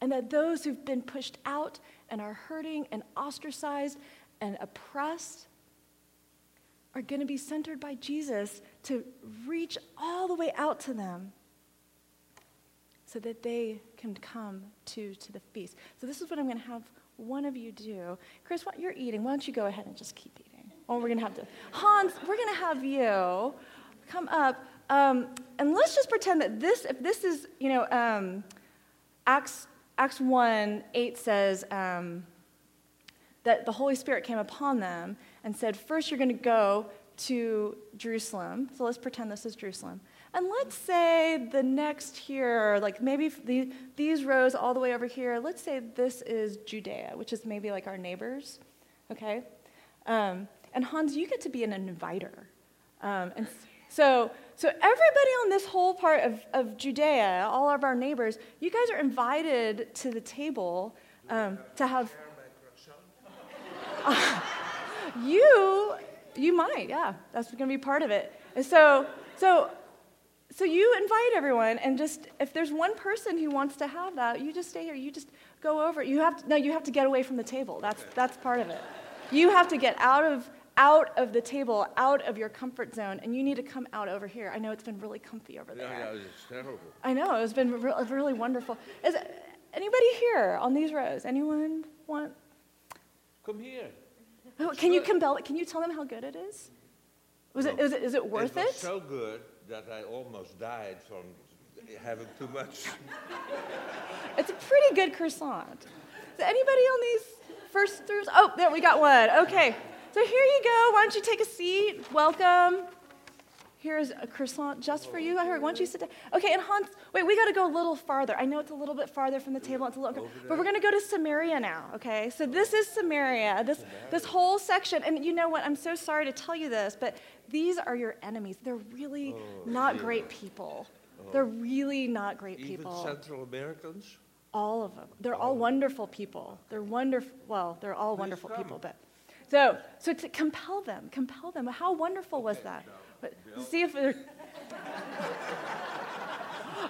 And 0.00 0.10
that 0.10 0.30
those 0.30 0.64
who've 0.64 0.84
been 0.84 1.02
pushed 1.02 1.38
out 1.46 1.78
and 2.12 2.20
are 2.20 2.34
hurting 2.34 2.86
and 2.92 3.02
ostracized 3.16 3.98
and 4.40 4.56
oppressed 4.60 5.48
are 6.94 7.00
going 7.00 7.20
to 7.20 7.26
be 7.26 7.38
centered 7.38 7.80
by 7.80 7.94
Jesus 7.94 8.60
to 8.84 9.02
reach 9.46 9.78
all 9.96 10.28
the 10.28 10.34
way 10.34 10.52
out 10.56 10.78
to 10.80 10.92
them 10.92 11.32
so 13.06 13.18
that 13.18 13.42
they 13.42 13.80
can 13.96 14.14
come 14.14 14.62
to, 14.84 15.14
to 15.14 15.32
the 15.32 15.40
feast. 15.52 15.74
So, 16.00 16.06
this 16.06 16.20
is 16.20 16.30
what 16.30 16.38
I'm 16.38 16.46
going 16.46 16.60
to 16.60 16.66
have 16.66 16.82
one 17.16 17.46
of 17.46 17.56
you 17.56 17.72
do. 17.72 18.18
Chris, 18.44 18.66
what 18.66 18.78
you're 18.78 18.92
eating, 18.92 19.24
why 19.24 19.30
don't 19.30 19.46
you 19.46 19.54
go 19.54 19.66
ahead 19.66 19.86
and 19.86 19.96
just 19.96 20.14
keep 20.14 20.38
eating? 20.38 20.70
Oh, 20.88 20.96
we're 20.96 21.08
going 21.08 21.18
to 21.18 21.24
have 21.24 21.34
to. 21.34 21.46
Hans, 21.70 22.12
we're 22.28 22.36
going 22.36 22.54
to 22.54 22.60
have 22.60 22.84
you 22.84 23.54
come 24.06 24.28
up. 24.28 24.62
Um, 24.90 25.28
and 25.58 25.72
let's 25.72 25.94
just 25.94 26.10
pretend 26.10 26.42
that 26.42 26.60
this, 26.60 26.84
if 26.84 27.02
this 27.02 27.24
is, 27.24 27.48
you 27.58 27.70
know, 27.70 27.86
um, 27.90 28.44
Acts, 29.26 29.66
Acts 30.02 30.20
1 30.20 30.82
8 30.94 31.16
says 31.16 31.64
um, 31.70 32.26
that 33.44 33.64
the 33.64 33.70
Holy 33.70 33.94
Spirit 33.94 34.24
came 34.24 34.38
upon 34.38 34.80
them 34.80 35.16
and 35.44 35.56
said, 35.56 35.76
First, 35.76 36.10
you're 36.10 36.18
going 36.18 36.26
to 36.26 36.34
go 36.34 36.86
to 37.18 37.76
Jerusalem. 37.96 38.68
So 38.76 38.82
let's 38.82 38.98
pretend 38.98 39.30
this 39.30 39.46
is 39.46 39.54
Jerusalem. 39.54 40.00
And 40.34 40.48
let's 40.48 40.74
say 40.74 41.48
the 41.52 41.62
next 41.62 42.16
here, 42.16 42.80
like 42.82 43.00
maybe 43.00 43.28
the, 43.28 43.72
these 43.94 44.24
rows 44.24 44.56
all 44.56 44.74
the 44.74 44.80
way 44.80 44.92
over 44.92 45.06
here, 45.06 45.38
let's 45.38 45.62
say 45.62 45.80
this 45.94 46.20
is 46.22 46.56
Judea, 46.66 47.12
which 47.14 47.32
is 47.32 47.46
maybe 47.46 47.70
like 47.70 47.86
our 47.86 47.96
neighbors, 47.96 48.58
okay? 49.12 49.44
Um, 50.06 50.48
and 50.74 50.84
Hans, 50.84 51.14
you 51.14 51.28
get 51.28 51.40
to 51.42 51.48
be 51.48 51.62
an 51.62 51.72
inviter. 51.72 52.48
Um, 53.02 53.30
and 53.36 53.46
so, 53.92 54.30
so 54.56 54.68
everybody 54.68 55.30
on 55.42 55.50
this 55.50 55.66
whole 55.66 55.92
part 55.92 56.22
of, 56.22 56.40
of 56.54 56.78
Judea, 56.78 57.46
all 57.50 57.68
of 57.68 57.84
our 57.84 57.94
neighbors, 57.94 58.38
you 58.60 58.70
guys 58.70 58.90
are 58.90 58.98
invited 58.98 59.94
to 59.96 60.10
the 60.10 60.20
table 60.20 60.96
um, 61.28 61.58
to 61.76 61.86
have. 61.86 62.12
You, 65.26 65.94
you 66.34 66.56
might, 66.56 66.86
yeah. 66.88 67.12
That's 67.34 67.48
going 67.48 67.58
to 67.58 67.66
be 67.66 67.76
part 67.76 68.00
of 68.00 68.10
it. 68.10 68.32
And 68.56 68.64
so, 68.64 69.06
so 69.36 69.70
so 70.50 70.64
you 70.64 70.94
invite 71.00 71.32
everyone, 71.34 71.78
and 71.78 71.96
just 71.96 72.28
if 72.40 72.52
there's 72.52 72.72
one 72.72 72.94
person 72.94 73.38
who 73.38 73.50
wants 73.50 73.76
to 73.76 73.86
have 73.86 74.16
that, 74.16 74.40
you 74.40 74.52
just 74.52 74.70
stay 74.70 74.84
here. 74.84 74.94
You 74.94 75.10
just 75.10 75.28
go 75.62 75.86
over. 75.86 76.02
You 76.02 76.20
have 76.20 76.42
to, 76.42 76.48
no, 76.48 76.56
you 76.56 76.72
have 76.72 76.82
to 76.84 76.90
get 76.90 77.06
away 77.06 77.22
from 77.22 77.36
the 77.36 77.42
table. 77.42 77.78
That's 77.80 78.04
that's 78.14 78.36
part 78.38 78.60
of 78.60 78.68
it. 78.68 78.80
You 79.30 79.50
have 79.50 79.68
to 79.68 79.78
get 79.78 79.96
out 79.98 80.24
of 80.24 80.48
out 80.76 81.16
of 81.18 81.32
the 81.32 81.40
table, 81.40 81.86
out 81.96 82.26
of 82.26 82.38
your 82.38 82.48
comfort 82.48 82.94
zone, 82.94 83.20
and 83.22 83.36
you 83.36 83.42
need 83.42 83.56
to 83.56 83.62
come 83.62 83.86
out 83.92 84.08
over 84.08 84.26
here. 84.26 84.50
I 84.54 84.58
know 84.58 84.72
it's 84.72 84.82
been 84.82 84.98
really 85.00 85.18
comfy 85.18 85.58
over 85.58 85.74
there. 85.74 85.88
Yeah, 85.88 86.20
it's 86.20 86.44
terrible. 86.48 86.78
I 87.04 87.12
know 87.12 87.36
it's 87.36 87.52
been 87.52 87.80
re- 87.80 87.92
really 88.08 88.32
wonderful. 88.32 88.76
Is 89.04 89.14
anybody 89.74 90.06
here 90.18 90.58
on 90.60 90.74
these 90.74 90.92
rows? 90.92 91.24
Anyone 91.24 91.84
want? 92.06 92.32
Come 93.44 93.60
here. 93.60 93.90
Oh, 94.60 94.72
can 94.76 94.92
you 94.92 95.00
compel? 95.00 95.36
Can 95.36 95.56
you 95.56 95.64
tell 95.64 95.80
them 95.80 95.90
how 95.90 96.04
good 96.04 96.24
it 96.24 96.36
is? 96.36 96.70
Was 97.54 97.66
no. 97.66 97.72
it, 97.72 97.80
is 97.80 97.92
it, 97.92 98.02
is 98.02 98.14
it 98.14 98.24
worth 98.24 98.56
it? 98.56 98.66
It? 98.66 98.74
so 98.74 99.00
good 99.00 99.40
that 99.68 99.86
I 99.92 100.02
almost 100.02 100.58
died 100.58 100.96
from 101.02 101.24
having 102.02 102.26
too 102.38 102.48
much. 102.48 102.86
it's 104.38 104.50
a 104.50 104.54
pretty 104.54 104.94
good 104.94 105.14
croissant. 105.14 105.86
Is 106.38 106.44
anybody 106.44 106.80
on 106.80 107.00
these 107.00 107.22
first 107.70 108.06
throughs? 108.06 108.26
Oh, 108.32 108.52
there 108.56 108.70
we 108.70 108.80
got 108.80 109.00
one. 109.00 109.30
Okay. 109.46 109.76
So 110.12 110.20
here 110.20 110.44
you 110.44 110.60
go. 110.62 110.90
Why 110.92 111.02
don't 111.04 111.14
you 111.14 111.22
take 111.22 111.40
a 111.40 111.44
seat? 111.44 112.04
Welcome. 112.12 112.86
Here's 113.78 114.10
a 114.10 114.26
croissant 114.26 114.80
just 114.80 115.10
for 115.10 115.18
you. 115.18 115.38
I 115.38 115.46
heard. 115.46 115.62
Why 115.62 115.70
don't 115.70 115.80
you 115.80 115.86
sit 115.86 116.02
down? 116.02 116.10
Okay, 116.34 116.52
and 116.52 116.60
Hans, 116.60 116.88
wait, 117.14 117.26
we 117.26 117.34
got 117.34 117.46
to 117.46 117.52
go 117.54 117.66
a 117.66 117.72
little 117.72 117.96
farther. 117.96 118.36
I 118.38 118.44
know 118.44 118.60
it's 118.60 118.70
a 118.70 118.74
little 118.74 118.94
bit 118.94 119.08
farther 119.08 119.40
from 119.40 119.54
the 119.54 119.60
table. 119.60 119.86
It's 119.86 119.96
a 119.96 120.00
little, 120.00 120.28
but 120.46 120.58
we're 120.58 120.64
going 120.64 120.76
to 120.76 120.80
go 120.80 120.90
to 120.90 121.00
Samaria 121.00 121.58
now. 121.58 121.86
Okay, 121.94 122.30
so 122.30 122.46
this 122.46 122.74
is 122.74 122.86
Samaria. 122.86 123.64
This 123.64 123.84
this 124.10 124.24
whole 124.24 124.58
section, 124.58 125.02
and 125.02 125.24
you 125.24 125.32
know 125.32 125.48
what? 125.48 125.64
I'm 125.64 125.74
so 125.74 125.94
sorry 125.94 126.26
to 126.26 126.32
tell 126.32 126.54
you 126.54 126.68
this, 126.68 126.94
but 126.98 127.16
these 127.48 127.78
are 127.78 127.96
your 127.96 128.16
enemies. 128.22 128.58
They're 128.62 128.76
really 128.76 129.34
oh, 129.34 129.62
not 129.64 129.96
great 129.96 130.28
people. 130.28 130.86
Oh. 131.18 131.32
They're 131.32 131.46
really 131.46 132.06
not 132.06 132.36
great 132.36 132.60
Even 132.60 132.70
people. 132.70 133.02
Central 133.02 133.42
Americans? 133.42 134.18
All 134.52 134.84
of 134.84 134.94
them. 134.94 135.08
They're 135.20 135.34
oh. 135.34 135.38
all 135.38 135.56
wonderful 135.56 136.06
people. 136.06 136.58
They're 136.68 136.82
wonderful. 136.82 137.32
Well, 137.48 137.78
they're 137.80 137.94
all 137.94 138.14
Please 138.14 138.20
wonderful 138.20 138.50
come. 138.50 138.62
people, 138.62 138.78
but 138.78 138.96
so 139.52 139.76
so 139.98 140.14
to 140.14 140.30
compel 140.30 140.80
them, 140.80 141.10
compel 141.12 141.50
them. 141.50 141.66
How 141.66 141.92
wonderful 141.92 142.42
was 142.42 142.58
that? 142.60 142.86
But 143.20 143.34
see 143.60 143.82
if 143.82 143.92
they're. 143.92 144.14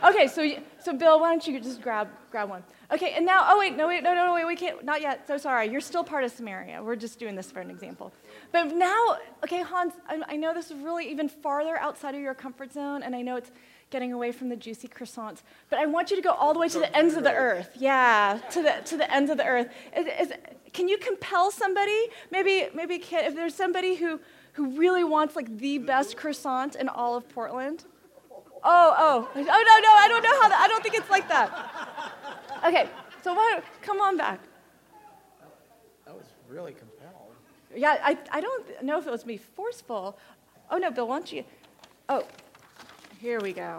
okay, 0.05 0.29
so 0.29 0.49
so 0.79 0.93
Bill, 0.93 1.19
why 1.19 1.31
don't 1.31 1.45
you 1.45 1.59
just 1.59 1.83
grab 1.83 2.09
grab 2.31 2.49
one? 2.49 2.63
Okay, 2.93 3.15
and 3.17 3.27
now, 3.27 3.47
oh 3.49 3.59
wait, 3.59 3.77
no 3.77 3.89
wait, 3.89 4.05
no 4.05 4.15
no 4.15 4.27
no 4.27 4.35
wait, 4.35 4.47
we 4.47 4.55
can't, 4.55 4.85
not 4.85 5.01
yet. 5.01 5.27
So 5.27 5.39
sorry, 5.39 5.71
you're 5.71 5.81
still 5.81 6.05
part 6.05 6.23
of 6.23 6.31
Samaria. 6.31 6.81
We're 6.81 6.95
just 6.95 7.19
doing 7.19 7.35
this 7.35 7.51
for 7.51 7.61
an 7.61 7.69
example. 7.69 8.13
But 8.53 8.75
now, 8.75 9.17
okay, 9.43 9.63
Hans, 9.63 9.95
I, 10.07 10.21
I 10.29 10.37
know 10.37 10.53
this 10.55 10.71
is 10.71 10.77
really 10.77 11.11
even 11.11 11.29
farther 11.29 11.77
outside 11.79 12.15
of 12.15 12.21
your 12.21 12.35
comfort 12.35 12.73
zone, 12.73 13.03
and 13.03 13.17
I 13.17 13.23
know 13.23 13.37
it's 13.37 13.51
getting 13.91 14.13
away 14.13 14.31
from 14.33 14.49
the 14.51 14.57
juicy 14.57 14.89
croissants. 14.89 15.43
But 15.71 15.79
I 15.79 15.87
want 15.87 16.11
you 16.11 16.17
to 16.17 16.23
go 16.23 16.33
all 16.33 16.53
the 16.53 16.61
way 16.61 16.69
to 16.69 16.79
the 16.79 16.95
ends 16.97 17.15
of 17.15 17.25
the 17.25 17.33
earth. 17.33 17.71
Yeah, 17.79 18.39
to 18.51 18.63
the 18.63 18.75
to 18.85 18.97
the 18.97 19.13
ends 19.13 19.31
of 19.31 19.39
the 19.39 19.47
earth. 19.47 19.69
Is, 19.97 20.07
is, 20.29 20.33
can 20.73 20.89
you 20.89 20.99
compel 20.99 21.51
somebody? 21.51 22.09
Maybe 22.31 22.69
maybe 22.75 22.99
can, 22.99 23.25
if 23.25 23.35
there's 23.35 23.55
somebody 23.55 23.97
who 23.97 24.21
who 24.53 24.79
really 24.79 25.05
wants 25.05 25.35
like 25.35 25.59
the 25.59 25.79
best 25.79 26.17
croissant 26.17 26.77
in 26.77 26.89
all 26.89 27.17
of 27.17 27.29
Portland? 27.29 27.85
Oh, 28.65 28.95
oh, 28.97 29.29
oh, 29.35 29.41
no, 29.41 29.43
no, 29.43 29.53
I 29.53 30.07
don't 30.09 30.23
know 30.23 30.41
how 30.41 30.49
that, 30.49 30.61
I 30.61 30.69
don't 30.69 30.83
think 30.85 30.95
it's 30.95 31.11
like 31.11 31.29
that. 31.29 31.51
Okay, 32.65 32.89
so 33.25 33.37
come 33.81 34.01
on 34.01 34.17
back. 34.17 34.41
That 36.07 36.15
was 36.15 36.27
really 36.49 36.73
compelled. 36.73 36.92
Yeah, 37.75 37.99
I, 38.03 38.19
I 38.31 38.41
don't 38.41 38.83
know 38.83 38.99
if 38.99 39.07
it 39.07 39.11
was 39.11 39.25
me 39.25 39.37
forceful. 39.37 40.19
Oh, 40.71 40.79
no, 40.79 40.91
Bill, 40.91 41.09
why 41.09 41.19
don't 41.19 41.33
you? 41.33 41.45
Oh, 42.09 42.25
here 43.19 43.41
we 43.41 43.53
go. 43.53 43.77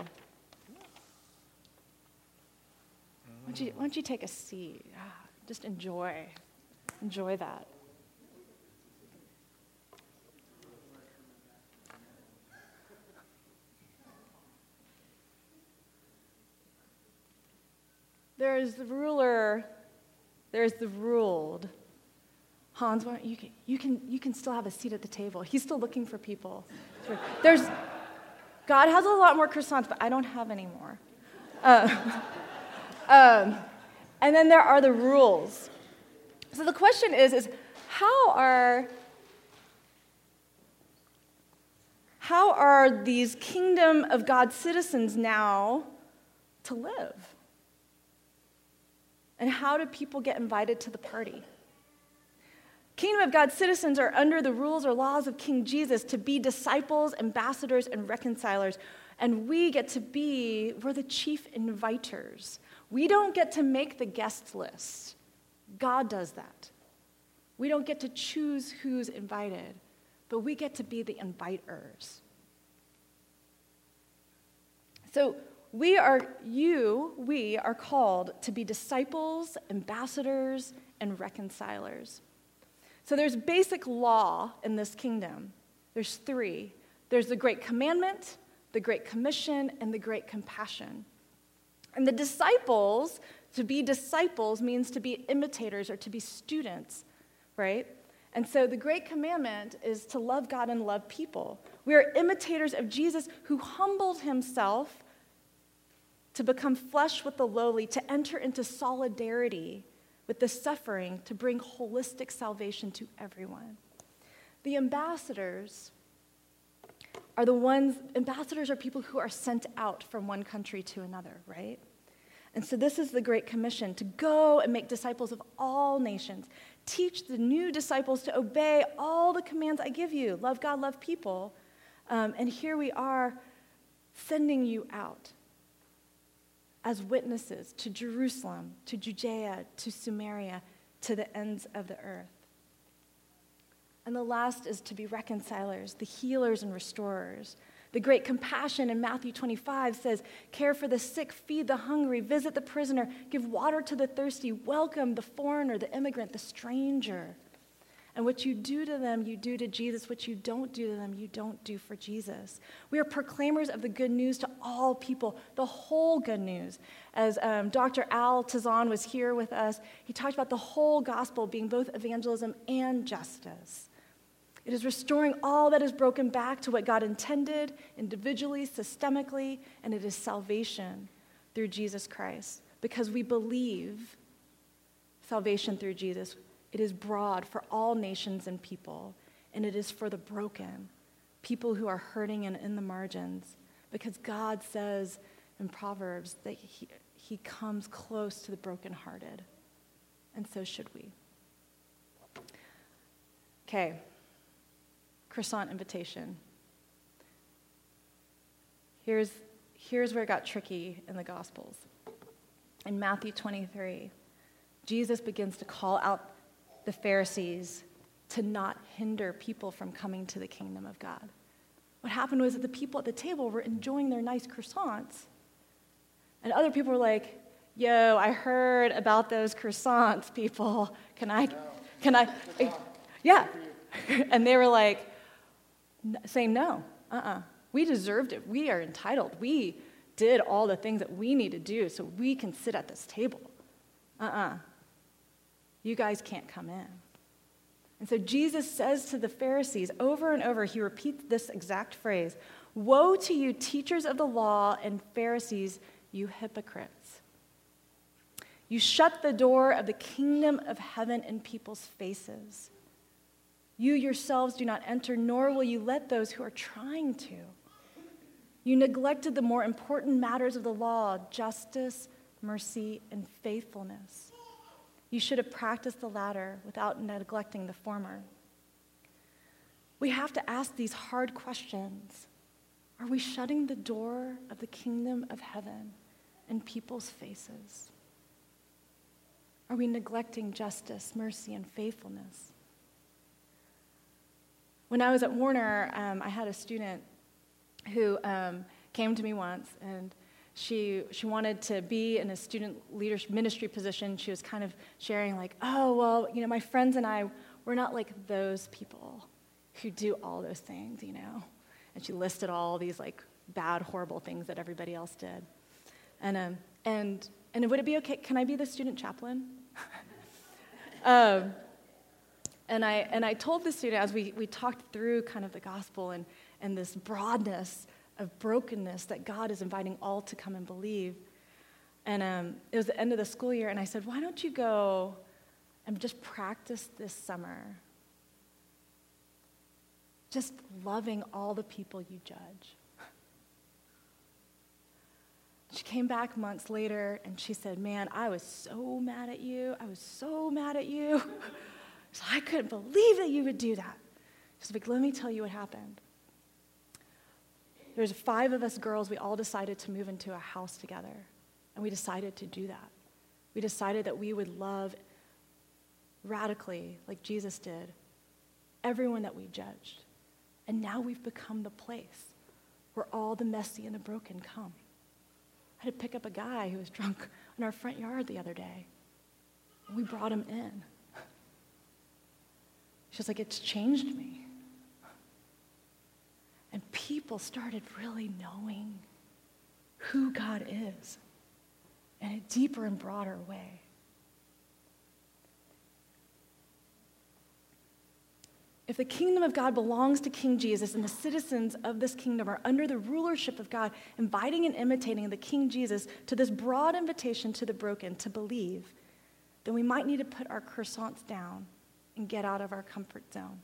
Why 3.43 3.47
don't 3.47 3.59
you, 3.59 3.73
why 3.75 3.81
don't 3.83 3.95
you 3.95 4.01
take 4.01 4.23
a 4.23 4.27
seat? 4.27 4.85
Ah, 4.97 5.13
just 5.47 5.65
enjoy. 5.65 6.27
Enjoy 7.01 7.37
that. 7.37 7.67
There's 18.37 18.75
the 18.75 18.85
ruler, 18.85 19.63
there's 20.51 20.73
the 20.73 20.87
ruled. 20.87 21.69
Hans, 22.73 23.05
you 23.23 23.37
can, 23.37 23.49
you, 23.65 23.77
can, 23.77 24.01
you 24.07 24.19
can 24.19 24.33
still 24.33 24.53
have 24.53 24.65
a 24.65 24.71
seat 24.71 24.93
at 24.93 25.01
the 25.01 25.07
table. 25.07 25.41
He's 25.41 25.61
still 25.61 25.79
looking 25.79 26.05
for 26.05 26.17
people. 26.17 26.65
There's, 27.43 27.61
God 28.65 28.89
has 28.89 29.05
a 29.05 29.09
lot 29.09 29.35
more 29.35 29.47
croissants, 29.47 29.87
but 29.87 29.97
I 30.01 30.09
don't 30.09 30.23
have 30.23 30.49
any 30.49 30.67
more. 30.79 30.99
Uh, 31.63 31.87
um, 33.07 33.55
and 34.21 34.35
then 34.35 34.49
there 34.49 34.61
are 34.61 34.81
the 34.81 34.91
rules. 34.91 35.69
So 36.51 36.65
the 36.65 36.73
question 36.73 37.13
is, 37.13 37.33
is 37.33 37.49
how 37.87 38.31
are 38.31 38.89
how 42.19 42.53
are 42.53 43.03
these 43.03 43.35
kingdom 43.41 44.05
of 44.09 44.25
God 44.25 44.53
citizens 44.53 45.17
now 45.17 45.83
to 46.63 46.73
live? 46.73 47.35
And 49.37 49.49
how 49.49 49.77
do 49.77 49.85
people 49.85 50.21
get 50.21 50.37
invited 50.37 50.79
to 50.79 50.89
the 50.89 50.97
party? 50.97 51.43
Kingdom 52.95 53.27
of 53.27 53.33
God 53.33 53.51
citizens 53.51 53.97
are 53.97 54.13
under 54.13 54.41
the 54.41 54.53
rules 54.53 54.85
or 54.85 54.93
laws 54.93 55.25
of 55.27 55.37
King 55.37 55.65
Jesus 55.65 56.03
to 56.05 56.17
be 56.17 56.37
disciples, 56.37 57.13
ambassadors, 57.19 57.87
and 57.87 58.07
reconcilers. 58.07 58.77
And 59.19 59.47
we 59.47 59.71
get 59.71 59.87
to 59.89 59.99
be, 59.99 60.73
we're 60.81 60.93
the 60.93 61.03
chief 61.03 61.51
inviters. 61.53 62.59
We 62.91 63.07
don't 63.07 63.33
get 63.33 63.51
to 63.53 63.63
make 63.63 63.97
the 63.97 64.05
guest 64.05 64.53
list, 64.53 65.15
God 65.79 66.09
does 66.09 66.31
that. 66.33 66.69
We 67.57 67.69
don't 67.69 67.85
get 67.85 67.99
to 68.01 68.09
choose 68.09 68.71
who's 68.71 69.09
invited, 69.09 69.75
but 70.29 70.39
we 70.39 70.55
get 70.55 70.75
to 70.75 70.83
be 70.83 71.03
the 71.03 71.15
inviters. 71.15 72.19
So, 75.13 75.35
we 75.71 75.97
are, 75.97 76.35
you, 76.45 77.13
we 77.17 77.57
are 77.57 77.73
called 77.73 78.31
to 78.43 78.51
be 78.51 78.63
disciples, 78.63 79.57
ambassadors, 79.71 80.73
and 80.99 81.19
reconcilers. 81.19 82.21
So 83.05 83.15
there's 83.15 83.35
basic 83.35 83.85
law 83.85 84.51
in 84.63 84.75
this 84.75 84.95
kingdom. 84.95 85.53
There's 85.93 86.15
three 86.15 86.73
there's 87.09 87.27
the 87.27 87.35
Great 87.35 87.61
Commandment, 87.61 88.37
the 88.71 88.79
Great 88.79 89.05
Commission, 89.05 89.71
and 89.79 89.93
the 89.93 89.99
Great 89.99 90.25
Compassion. 90.25 91.05
And 91.95 92.07
the 92.07 92.11
disciples, 92.11 93.19
to 93.53 93.63
be 93.63 93.83
disciples 93.83 94.63
means 94.63 94.89
to 94.91 94.99
be 94.99 95.23
imitators 95.29 95.91
or 95.91 95.97
to 95.97 96.09
be 96.09 96.19
students, 96.19 97.05
right? 97.55 97.85
And 98.33 98.47
so 98.47 98.65
the 98.65 98.77
Great 98.77 99.05
Commandment 99.05 99.75
is 99.85 100.07
to 100.07 100.19
love 100.19 100.49
God 100.49 100.71
and 100.71 100.87
love 100.87 101.07
people. 101.07 101.59
We 101.85 101.93
are 101.93 102.11
imitators 102.15 102.73
of 102.73 102.89
Jesus 102.89 103.27
who 103.43 103.59
humbled 103.59 104.21
himself 104.21 105.03
to 106.33 106.43
become 106.43 106.73
flesh 106.73 107.23
with 107.23 107.37
the 107.37 107.45
lowly, 107.45 107.85
to 107.85 108.11
enter 108.11 108.39
into 108.39 108.63
solidarity 108.63 109.85
with 110.27 110.39
the 110.39 110.47
suffering 110.47 111.21
to 111.25 111.33
bring 111.33 111.59
holistic 111.59 112.31
salvation 112.31 112.91
to 112.91 113.07
everyone. 113.19 113.77
The 114.63 114.77
ambassadors 114.77 115.91
are 117.37 117.45
the 117.45 117.53
ones, 117.53 117.95
ambassadors 118.15 118.69
are 118.69 118.75
people 118.75 119.01
who 119.01 119.19
are 119.19 119.29
sent 119.29 119.65
out 119.77 120.03
from 120.03 120.27
one 120.27 120.43
country 120.43 120.83
to 120.83 121.01
another, 121.01 121.41
right? 121.47 121.79
And 122.55 122.63
so 122.63 122.77
this 122.77 122.99
is 122.99 123.11
the 123.11 123.21
Great 123.21 123.47
Commission 123.47 123.95
to 123.95 124.03
go 124.03 124.59
and 124.59 124.71
make 124.71 124.87
disciples 124.87 125.31
of 125.31 125.41
all 125.57 125.99
nations. 125.99 126.47
Teach 126.85 127.27
the 127.27 127.37
new 127.37 127.71
disciples 127.71 128.21
to 128.23 128.37
obey 128.37 128.83
all 128.97 129.33
the 129.33 129.41
commands 129.41 129.81
I 129.81 129.89
give 129.89 130.13
you 130.13 130.37
love 130.41 130.61
God, 130.61 130.79
love 130.79 130.99
people. 130.99 131.55
Um, 132.09 132.33
and 132.37 132.47
here 132.47 132.77
we 132.77 132.91
are 132.91 133.33
sending 134.13 134.65
you 134.65 134.85
out 134.91 135.31
as 136.83 137.01
witnesses 137.01 137.73
to 137.77 137.89
Jerusalem, 137.89 138.73
to 138.85 138.97
Judea, 138.97 139.65
to 139.77 139.91
Samaria, 139.91 140.61
to 141.01 141.15
the 141.15 141.35
ends 141.37 141.67
of 141.73 141.87
the 141.87 141.97
earth. 141.99 142.27
And 144.05 144.15
the 144.15 144.23
last 144.23 144.67
is 144.67 144.81
to 144.81 144.93
be 144.93 145.05
reconcilers, 145.05 145.93
the 145.93 146.05
healers 146.05 146.61
and 146.61 146.73
restorers. 146.73 147.55
The 147.93 147.99
great 147.99 148.25
compassion 148.25 148.89
in 148.89 148.99
Matthew 148.99 149.31
25 149.31 149.95
says, 149.95 150.23
Care 150.51 150.73
for 150.73 150.87
the 150.87 150.99
sick, 150.99 151.31
feed 151.31 151.67
the 151.67 151.77
hungry, 151.77 152.19
visit 152.19 152.53
the 152.53 152.61
prisoner, 152.61 153.09
give 153.29 153.45
water 153.45 153.81
to 153.81 153.95
the 153.95 154.07
thirsty, 154.07 154.51
welcome 154.51 155.15
the 155.15 155.21
foreigner, 155.21 155.77
the 155.77 155.95
immigrant, 155.95 156.33
the 156.33 156.39
stranger. 156.39 157.37
And 158.15 158.25
what 158.25 158.45
you 158.45 158.53
do 158.53 158.85
to 158.85 158.99
them, 158.99 159.25
you 159.25 159.35
do 159.35 159.57
to 159.57 159.67
Jesus. 159.67 160.07
What 160.07 160.27
you 160.27 160.35
don't 160.35 160.71
do 160.71 160.91
to 160.91 160.95
them, 160.95 161.15
you 161.15 161.27
don't 161.27 161.61
do 161.63 161.79
for 161.79 161.95
Jesus. 161.95 162.59
We 162.91 162.99
are 162.99 163.03
proclaimers 163.03 163.69
of 163.69 163.81
the 163.81 163.89
good 163.89 164.11
news 164.11 164.37
to 164.39 164.49
all 164.61 164.93
people, 164.93 165.35
the 165.55 165.65
whole 165.65 166.19
good 166.19 166.39
news. 166.39 166.77
As 167.15 167.39
um, 167.41 167.69
Dr. 167.69 168.05
Al 168.11 168.43
Tizon 168.43 168.87
was 168.87 169.03
here 169.03 169.33
with 169.33 169.51
us, 169.51 169.79
he 170.03 170.13
talked 170.13 170.35
about 170.35 170.51
the 170.51 170.57
whole 170.57 171.01
gospel 171.01 171.47
being 171.47 171.67
both 171.67 171.89
evangelism 171.95 172.53
and 172.67 173.07
justice. 173.07 173.89
It 174.65 174.73
is 174.73 174.85
restoring 174.85 175.33
all 175.41 175.71
that 175.71 175.81
is 175.81 175.91
broken 175.91 176.29
back 176.29 176.61
to 176.61 176.71
what 176.71 176.85
God 176.85 177.01
intended, 177.01 177.73
individually, 177.97 178.67
systemically, 178.67 179.59
and 179.83 179.93
it 179.93 180.05
is 180.05 180.15
salvation 180.15 181.09
through 181.55 181.67
Jesus 181.69 182.07
Christ. 182.07 182.61
Because 182.79 183.09
we 183.09 183.23
believe 183.23 184.17
salvation 185.27 185.77
through 185.77 185.95
Jesus 185.95 186.35
it 186.73 186.79
is 186.79 186.91
broad 186.91 187.45
for 187.45 187.63
all 187.71 187.93
nations 187.93 188.47
and 188.47 188.59
people, 188.61 189.13
and 189.53 189.63
it 189.63 189.75
is 189.75 189.91
for 189.91 190.09
the 190.09 190.17
broken, 190.17 190.89
people 191.43 191.75
who 191.75 191.87
are 191.87 191.97
hurting 191.97 192.47
and 192.47 192.57
in 192.57 192.75
the 192.75 192.81
margins. 192.81 193.55
Because 193.91 194.17
God 194.17 194.63
says 194.63 195.19
in 195.59 195.69
Proverbs 195.69 196.37
that 196.43 196.55
He, 196.55 196.87
he 197.13 197.37
comes 197.43 197.87
close 197.87 198.39
to 198.41 198.51
the 198.51 198.57
brokenhearted, 198.57 199.43
and 200.35 200.47
so 200.47 200.63
should 200.63 200.91
we. 200.95 201.11
Okay, 203.67 203.93
croissant 205.29 205.69
invitation. 205.69 206.35
Here's, 209.05 209.29
here's 209.77 210.15
where 210.15 210.23
it 210.23 210.27
got 210.27 210.43
tricky 210.43 211.03
in 211.07 211.15
the 211.15 211.23
Gospels. 211.23 211.75
In 212.87 212.97
Matthew 212.97 213.31
23, 213.31 214.09
Jesus 214.87 215.21
begins 215.21 215.55
to 215.57 215.65
call 215.65 215.99
out 215.99 216.32
the 216.85 216.91
Pharisees 216.91 217.83
to 218.29 218.41
not 218.41 218.77
hinder 218.95 219.33
people 219.33 219.71
from 219.71 219.91
coming 219.91 220.25
to 220.27 220.39
the 220.39 220.47
kingdom 220.47 220.85
of 220.85 220.97
God. 220.99 221.29
What 222.01 222.11
happened 222.11 222.41
was 222.41 222.53
that 222.53 222.61
the 222.61 222.67
people 222.67 222.99
at 222.99 223.05
the 223.05 223.11
table 223.11 223.49
were 223.49 223.61
enjoying 223.61 224.09
their 224.09 224.21
nice 224.21 224.45
croissants, 224.45 225.27
and 226.43 226.51
other 226.51 226.71
people 226.71 226.91
were 226.91 226.97
like, 226.97 227.39
Yo, 227.75 228.17
I 228.17 228.31
heard 228.31 228.91
about 228.91 229.29
those 229.29 229.55
croissants, 229.55 230.31
people. 230.33 230.95
Can 231.15 231.31
I, 231.31 231.47
can 232.01 232.15
I, 232.15 232.27
yeah. 233.23 233.47
And 234.31 234.45
they 234.45 234.57
were 234.57 234.67
like, 234.67 235.07
saying, 236.25 236.53
No, 236.53 236.83
uh 237.11 237.15
uh-uh. 237.15 237.29
uh. 237.29 237.41
We 237.71 237.85
deserved 237.85 238.33
it. 238.33 238.47
We 238.47 238.69
are 238.69 238.81
entitled. 238.81 239.35
We 239.39 239.77
did 240.15 240.41
all 240.41 240.67
the 240.67 240.75
things 240.75 240.99
that 240.99 241.11
we 241.15 241.33
need 241.33 241.51
to 241.53 241.59
do 241.59 241.89
so 241.89 242.03
we 242.03 242.35
can 242.35 242.53
sit 242.53 242.75
at 242.75 242.87
this 242.87 243.05
table. 243.07 243.41
Uh 244.19 244.23
uh-uh. 244.25 244.37
uh 244.37 244.57
you 245.83 245.95
guys 245.95 246.21
can't 246.21 246.47
come 246.47 246.69
in. 246.69 246.87
And 247.99 248.09
so 248.09 248.17
Jesus 248.17 248.69
says 248.69 249.05
to 249.05 249.17
the 249.17 249.29
Pharisees 249.29 249.89
over 249.97 250.33
and 250.33 250.43
over, 250.43 250.65
he 250.65 250.81
repeats 250.81 251.23
this 251.29 251.47
exact 251.49 251.95
phrase 251.95 252.35
Woe 252.75 253.15
to 253.15 253.33
you, 253.33 253.53
teachers 253.53 254.05
of 254.05 254.17
the 254.17 254.25
law 254.25 254.75
and 254.83 255.01
Pharisees, 255.13 255.79
you 256.11 256.27
hypocrites! 256.27 257.21
You 258.67 258.79
shut 258.79 259.21
the 259.21 259.31
door 259.31 259.71
of 259.71 259.85
the 259.85 259.93
kingdom 259.93 260.59
of 260.65 260.79
heaven 260.79 261.23
in 261.23 261.39
people's 261.39 261.85
faces. 261.85 262.71
You 263.77 263.93
yourselves 263.93 264.55
do 264.55 264.65
not 264.65 264.81
enter, 264.85 265.15
nor 265.15 265.53
will 265.53 265.63
you 265.63 265.79
let 265.79 266.09
those 266.09 266.31
who 266.31 266.43
are 266.43 266.49
trying 266.49 267.13
to. 267.15 267.35
You 268.65 268.75
neglected 268.75 269.35
the 269.35 269.41
more 269.41 269.63
important 269.63 270.17
matters 270.17 270.57
of 270.57 270.63
the 270.63 270.73
law 270.73 271.19
justice, 271.29 272.09
mercy, 272.41 273.01
and 273.11 273.25
faithfulness. 273.43 274.32
You 275.13 275.19
should 275.19 275.37
have 275.37 275.51
practiced 275.51 276.01
the 276.01 276.09
latter 276.09 276.59
without 276.65 276.99
neglecting 276.99 277.67
the 277.67 277.73
former. 277.73 278.23
We 279.99 280.09
have 280.09 280.33
to 280.33 280.49
ask 280.49 280.75
these 280.75 280.91
hard 280.91 281.35
questions. 281.35 282.25
Are 282.99 283.05
we 283.05 283.19
shutting 283.19 283.67
the 283.67 283.75
door 283.75 284.39
of 284.49 284.57
the 284.57 284.65
kingdom 284.65 285.27
of 285.29 285.39
heaven 285.39 285.93
in 286.49 286.61
people's 286.61 287.11
faces? 287.11 287.91
Are 289.69 289.75
we 289.75 289.85
neglecting 289.85 290.51
justice, 290.51 291.11
mercy, 291.15 291.53
and 291.53 291.67
faithfulness? 291.67 292.51
When 294.87 294.99
I 294.99 295.11
was 295.11 295.21
at 295.21 295.31
Warner, 295.31 295.91
um, 295.93 296.23
I 296.23 296.29
had 296.29 296.47
a 296.47 296.53
student 296.53 297.03
who 297.93 298.17
um, 298.23 298.65
came 298.93 299.13
to 299.13 299.21
me 299.21 299.33
once 299.33 299.69
and 299.79 300.15
she, 300.55 301.03
she 301.11 301.25
wanted 301.25 301.61
to 301.63 301.81
be 301.81 302.19
in 302.19 302.29
a 302.29 302.35
student 302.35 302.77
leadership 302.95 303.31
ministry 303.31 303.67
position. 303.67 304.17
She 304.17 304.29
was 304.29 304.41
kind 304.41 304.63
of 304.63 304.75
sharing, 304.99 305.35
like, 305.35 305.55
oh, 305.61 305.93
well, 305.95 306.27
you 306.31 306.41
know, 306.41 306.47
my 306.47 306.59
friends 306.59 306.95
and 306.95 307.05
I, 307.07 307.25
we're 307.65 307.75
not 307.75 307.93
like 307.93 308.27
those 308.27 308.67
people 308.67 309.27
who 309.81 309.89
do 309.89 310.13
all 310.23 310.41
those 310.41 310.59
things, 310.59 311.01
you 311.01 311.13
know. 311.13 311.43
And 311.95 312.05
she 312.05 312.13
listed 312.13 312.49
all 312.49 312.77
these, 312.77 312.99
like, 312.99 313.23
bad, 313.49 313.81
horrible 313.81 314.19
things 314.19 314.45
that 314.47 314.59
everybody 314.59 314.93
else 314.93 315.15
did. 315.15 315.43
And, 316.21 316.37
um, 316.37 316.57
and, 316.85 317.27
and 317.53 317.69
would 317.69 317.79
it 317.79 317.85
be 317.85 317.97
okay? 317.97 318.17
Can 318.17 318.37
I 318.37 318.43
be 318.43 318.55
the 318.55 318.65
student 318.65 318.97
chaplain? 318.97 319.45
um, 321.03 321.53
and, 322.69 322.85
I, 322.85 323.07
and 323.11 323.25
I 323.25 323.33
told 323.33 323.63
the 323.63 323.71
student 323.71 324.01
as 324.01 324.13
we, 324.13 324.33
we 324.37 324.45
talked 324.45 324.93
through 324.93 325.23
kind 325.23 325.45
of 325.45 325.51
the 325.51 325.59
gospel 325.59 326.11
and, 326.11 326.25
and 326.61 326.77
this 326.77 326.95
broadness 326.95 327.87
of 328.19 328.37
brokenness 328.39 329.05
that 329.05 329.25
God 329.25 329.51
is 329.51 329.61
inviting 329.61 329.97
all 330.01 330.21
to 330.23 330.35
come 330.35 330.55
and 330.55 330.65
believe. 330.65 331.15
And 332.05 332.21
um, 332.21 332.55
it 332.71 332.77
was 332.77 332.85
the 332.85 332.99
end 332.99 333.11
of 333.11 333.17
the 333.17 333.25
school 333.25 333.53
year, 333.53 333.69
and 333.69 333.79
I 333.79 333.85
said, 333.85 334.05
Why 334.05 334.19
don't 334.19 334.43
you 334.43 334.51
go 334.51 335.15
and 335.87 335.99
just 335.99 336.21
practice 336.21 336.89
this 336.97 337.13
summer? 337.13 337.77
Just 340.29 340.53
loving 340.83 341.23
all 341.33 341.53
the 341.53 341.63
people 341.63 342.01
you 342.01 342.19
judge. 342.23 342.77
She 345.73 345.83
came 345.83 346.05
back 346.05 346.37
months 346.37 346.69
later 346.69 347.19
and 347.25 347.39
she 347.39 347.53
said, 347.53 347.79
Man, 347.79 348.07
I 348.11 348.29
was 348.29 348.43
so 348.43 348.99
mad 348.99 349.29
at 349.29 349.39
you. 349.39 349.75
I 349.79 349.85
was 349.85 349.99
so 349.99 350.49
mad 350.49 350.75
at 350.75 350.85
you. 350.85 351.21
So 352.15 352.23
I 352.29 352.41
couldn't 352.41 352.69
believe 352.69 353.17
that 353.17 353.31
you 353.31 353.43
would 353.45 353.57
do 353.57 353.75
that. 353.75 353.97
She's 354.59 354.71
like, 354.71 354.87
Let 354.87 355.01
me 355.01 355.11
tell 355.11 355.31
you 355.31 355.41
what 355.41 355.49
happened. 355.49 355.99
There's 357.95 358.11
five 358.11 358.53
of 358.53 358.63
us 358.63 358.77
girls, 358.77 359.09
we 359.09 359.17
all 359.17 359.35
decided 359.35 359.77
to 359.79 359.91
move 359.91 360.09
into 360.09 360.33
a 360.33 360.39
house 360.39 360.77
together. 360.77 361.27
And 361.75 361.83
we 361.83 361.89
decided 361.89 362.35
to 362.37 362.45
do 362.45 362.67
that. 362.67 362.89
We 363.53 363.61
decided 363.61 364.05
that 364.05 364.17
we 364.17 364.33
would 364.33 364.59
love 364.59 364.95
radically, 366.23 366.99
like 367.07 367.21
Jesus 367.21 367.59
did, 367.59 367.91
everyone 368.83 369.21
that 369.23 369.35
we 369.35 369.47
judged. 369.47 370.01
And 370.67 370.81
now 370.81 371.01
we've 371.01 371.21
become 371.21 371.63
the 371.63 371.69
place 371.69 372.33
where 372.93 373.07
all 373.11 373.35
the 373.35 373.45
messy 373.45 373.85
and 373.85 373.93
the 373.93 373.99
broken 373.99 374.41
come. 374.41 374.73
I 375.81 375.85
had 375.85 375.93
to 375.93 375.99
pick 375.99 376.15
up 376.15 376.25
a 376.25 376.29
guy 376.29 376.69
who 376.69 376.77
was 376.77 376.89
drunk 376.89 377.27
in 377.57 377.63
our 377.63 377.71
front 377.71 377.99
yard 377.99 378.27
the 378.27 378.39
other 378.39 378.53
day. 378.53 378.85
And 379.87 379.97
we 379.97 380.03
brought 380.03 380.31
him 380.31 380.45
in. 380.49 380.83
She's 383.11 383.27
like, 383.27 383.39
it's 383.39 383.59
changed 383.59 384.15
me. 384.15 384.42
And 386.73 386.81
people 386.91 387.39
started 387.39 387.83
really 387.97 388.31
knowing 388.41 388.99
who 389.97 390.33
God 390.33 390.65
is 390.67 391.17
in 392.19 392.31
a 392.31 392.39
deeper 392.49 392.85
and 392.85 392.97
broader 392.97 393.37
way. 393.47 393.79
If 398.85 398.97
the 398.97 399.05
kingdom 399.05 399.43
of 399.43 399.53
God 399.53 399.73
belongs 399.73 400.19
to 400.21 400.29
King 400.29 400.57
Jesus 400.57 400.93
and 400.93 401.03
the 401.03 401.07
citizens 401.07 401.75
of 401.83 401.99
this 401.99 402.15
kingdom 402.15 402.49
are 402.49 402.59
under 402.65 402.85
the 402.85 402.97
rulership 402.97 403.59
of 403.59 403.69
God, 403.69 403.91
inviting 404.17 404.65
and 404.65 404.75
imitating 404.75 405.29
the 405.29 405.37
King 405.37 405.69
Jesus 405.69 406.07
to 406.25 406.35
this 406.35 406.49
broad 406.49 406.95
invitation 406.95 407.53
to 407.53 407.65
the 407.65 407.73
broken 407.73 408.15
to 408.17 408.29
believe, 408.29 408.91
then 409.63 409.73
we 409.73 409.83
might 409.83 410.05
need 410.05 410.17
to 410.17 410.25
put 410.25 410.49
our 410.49 410.59
croissants 410.59 411.25
down 411.25 411.65
and 412.17 412.27
get 412.27 412.43
out 412.43 412.59
of 412.61 412.73
our 412.73 412.83
comfort 412.83 413.23
zone. 413.33 413.59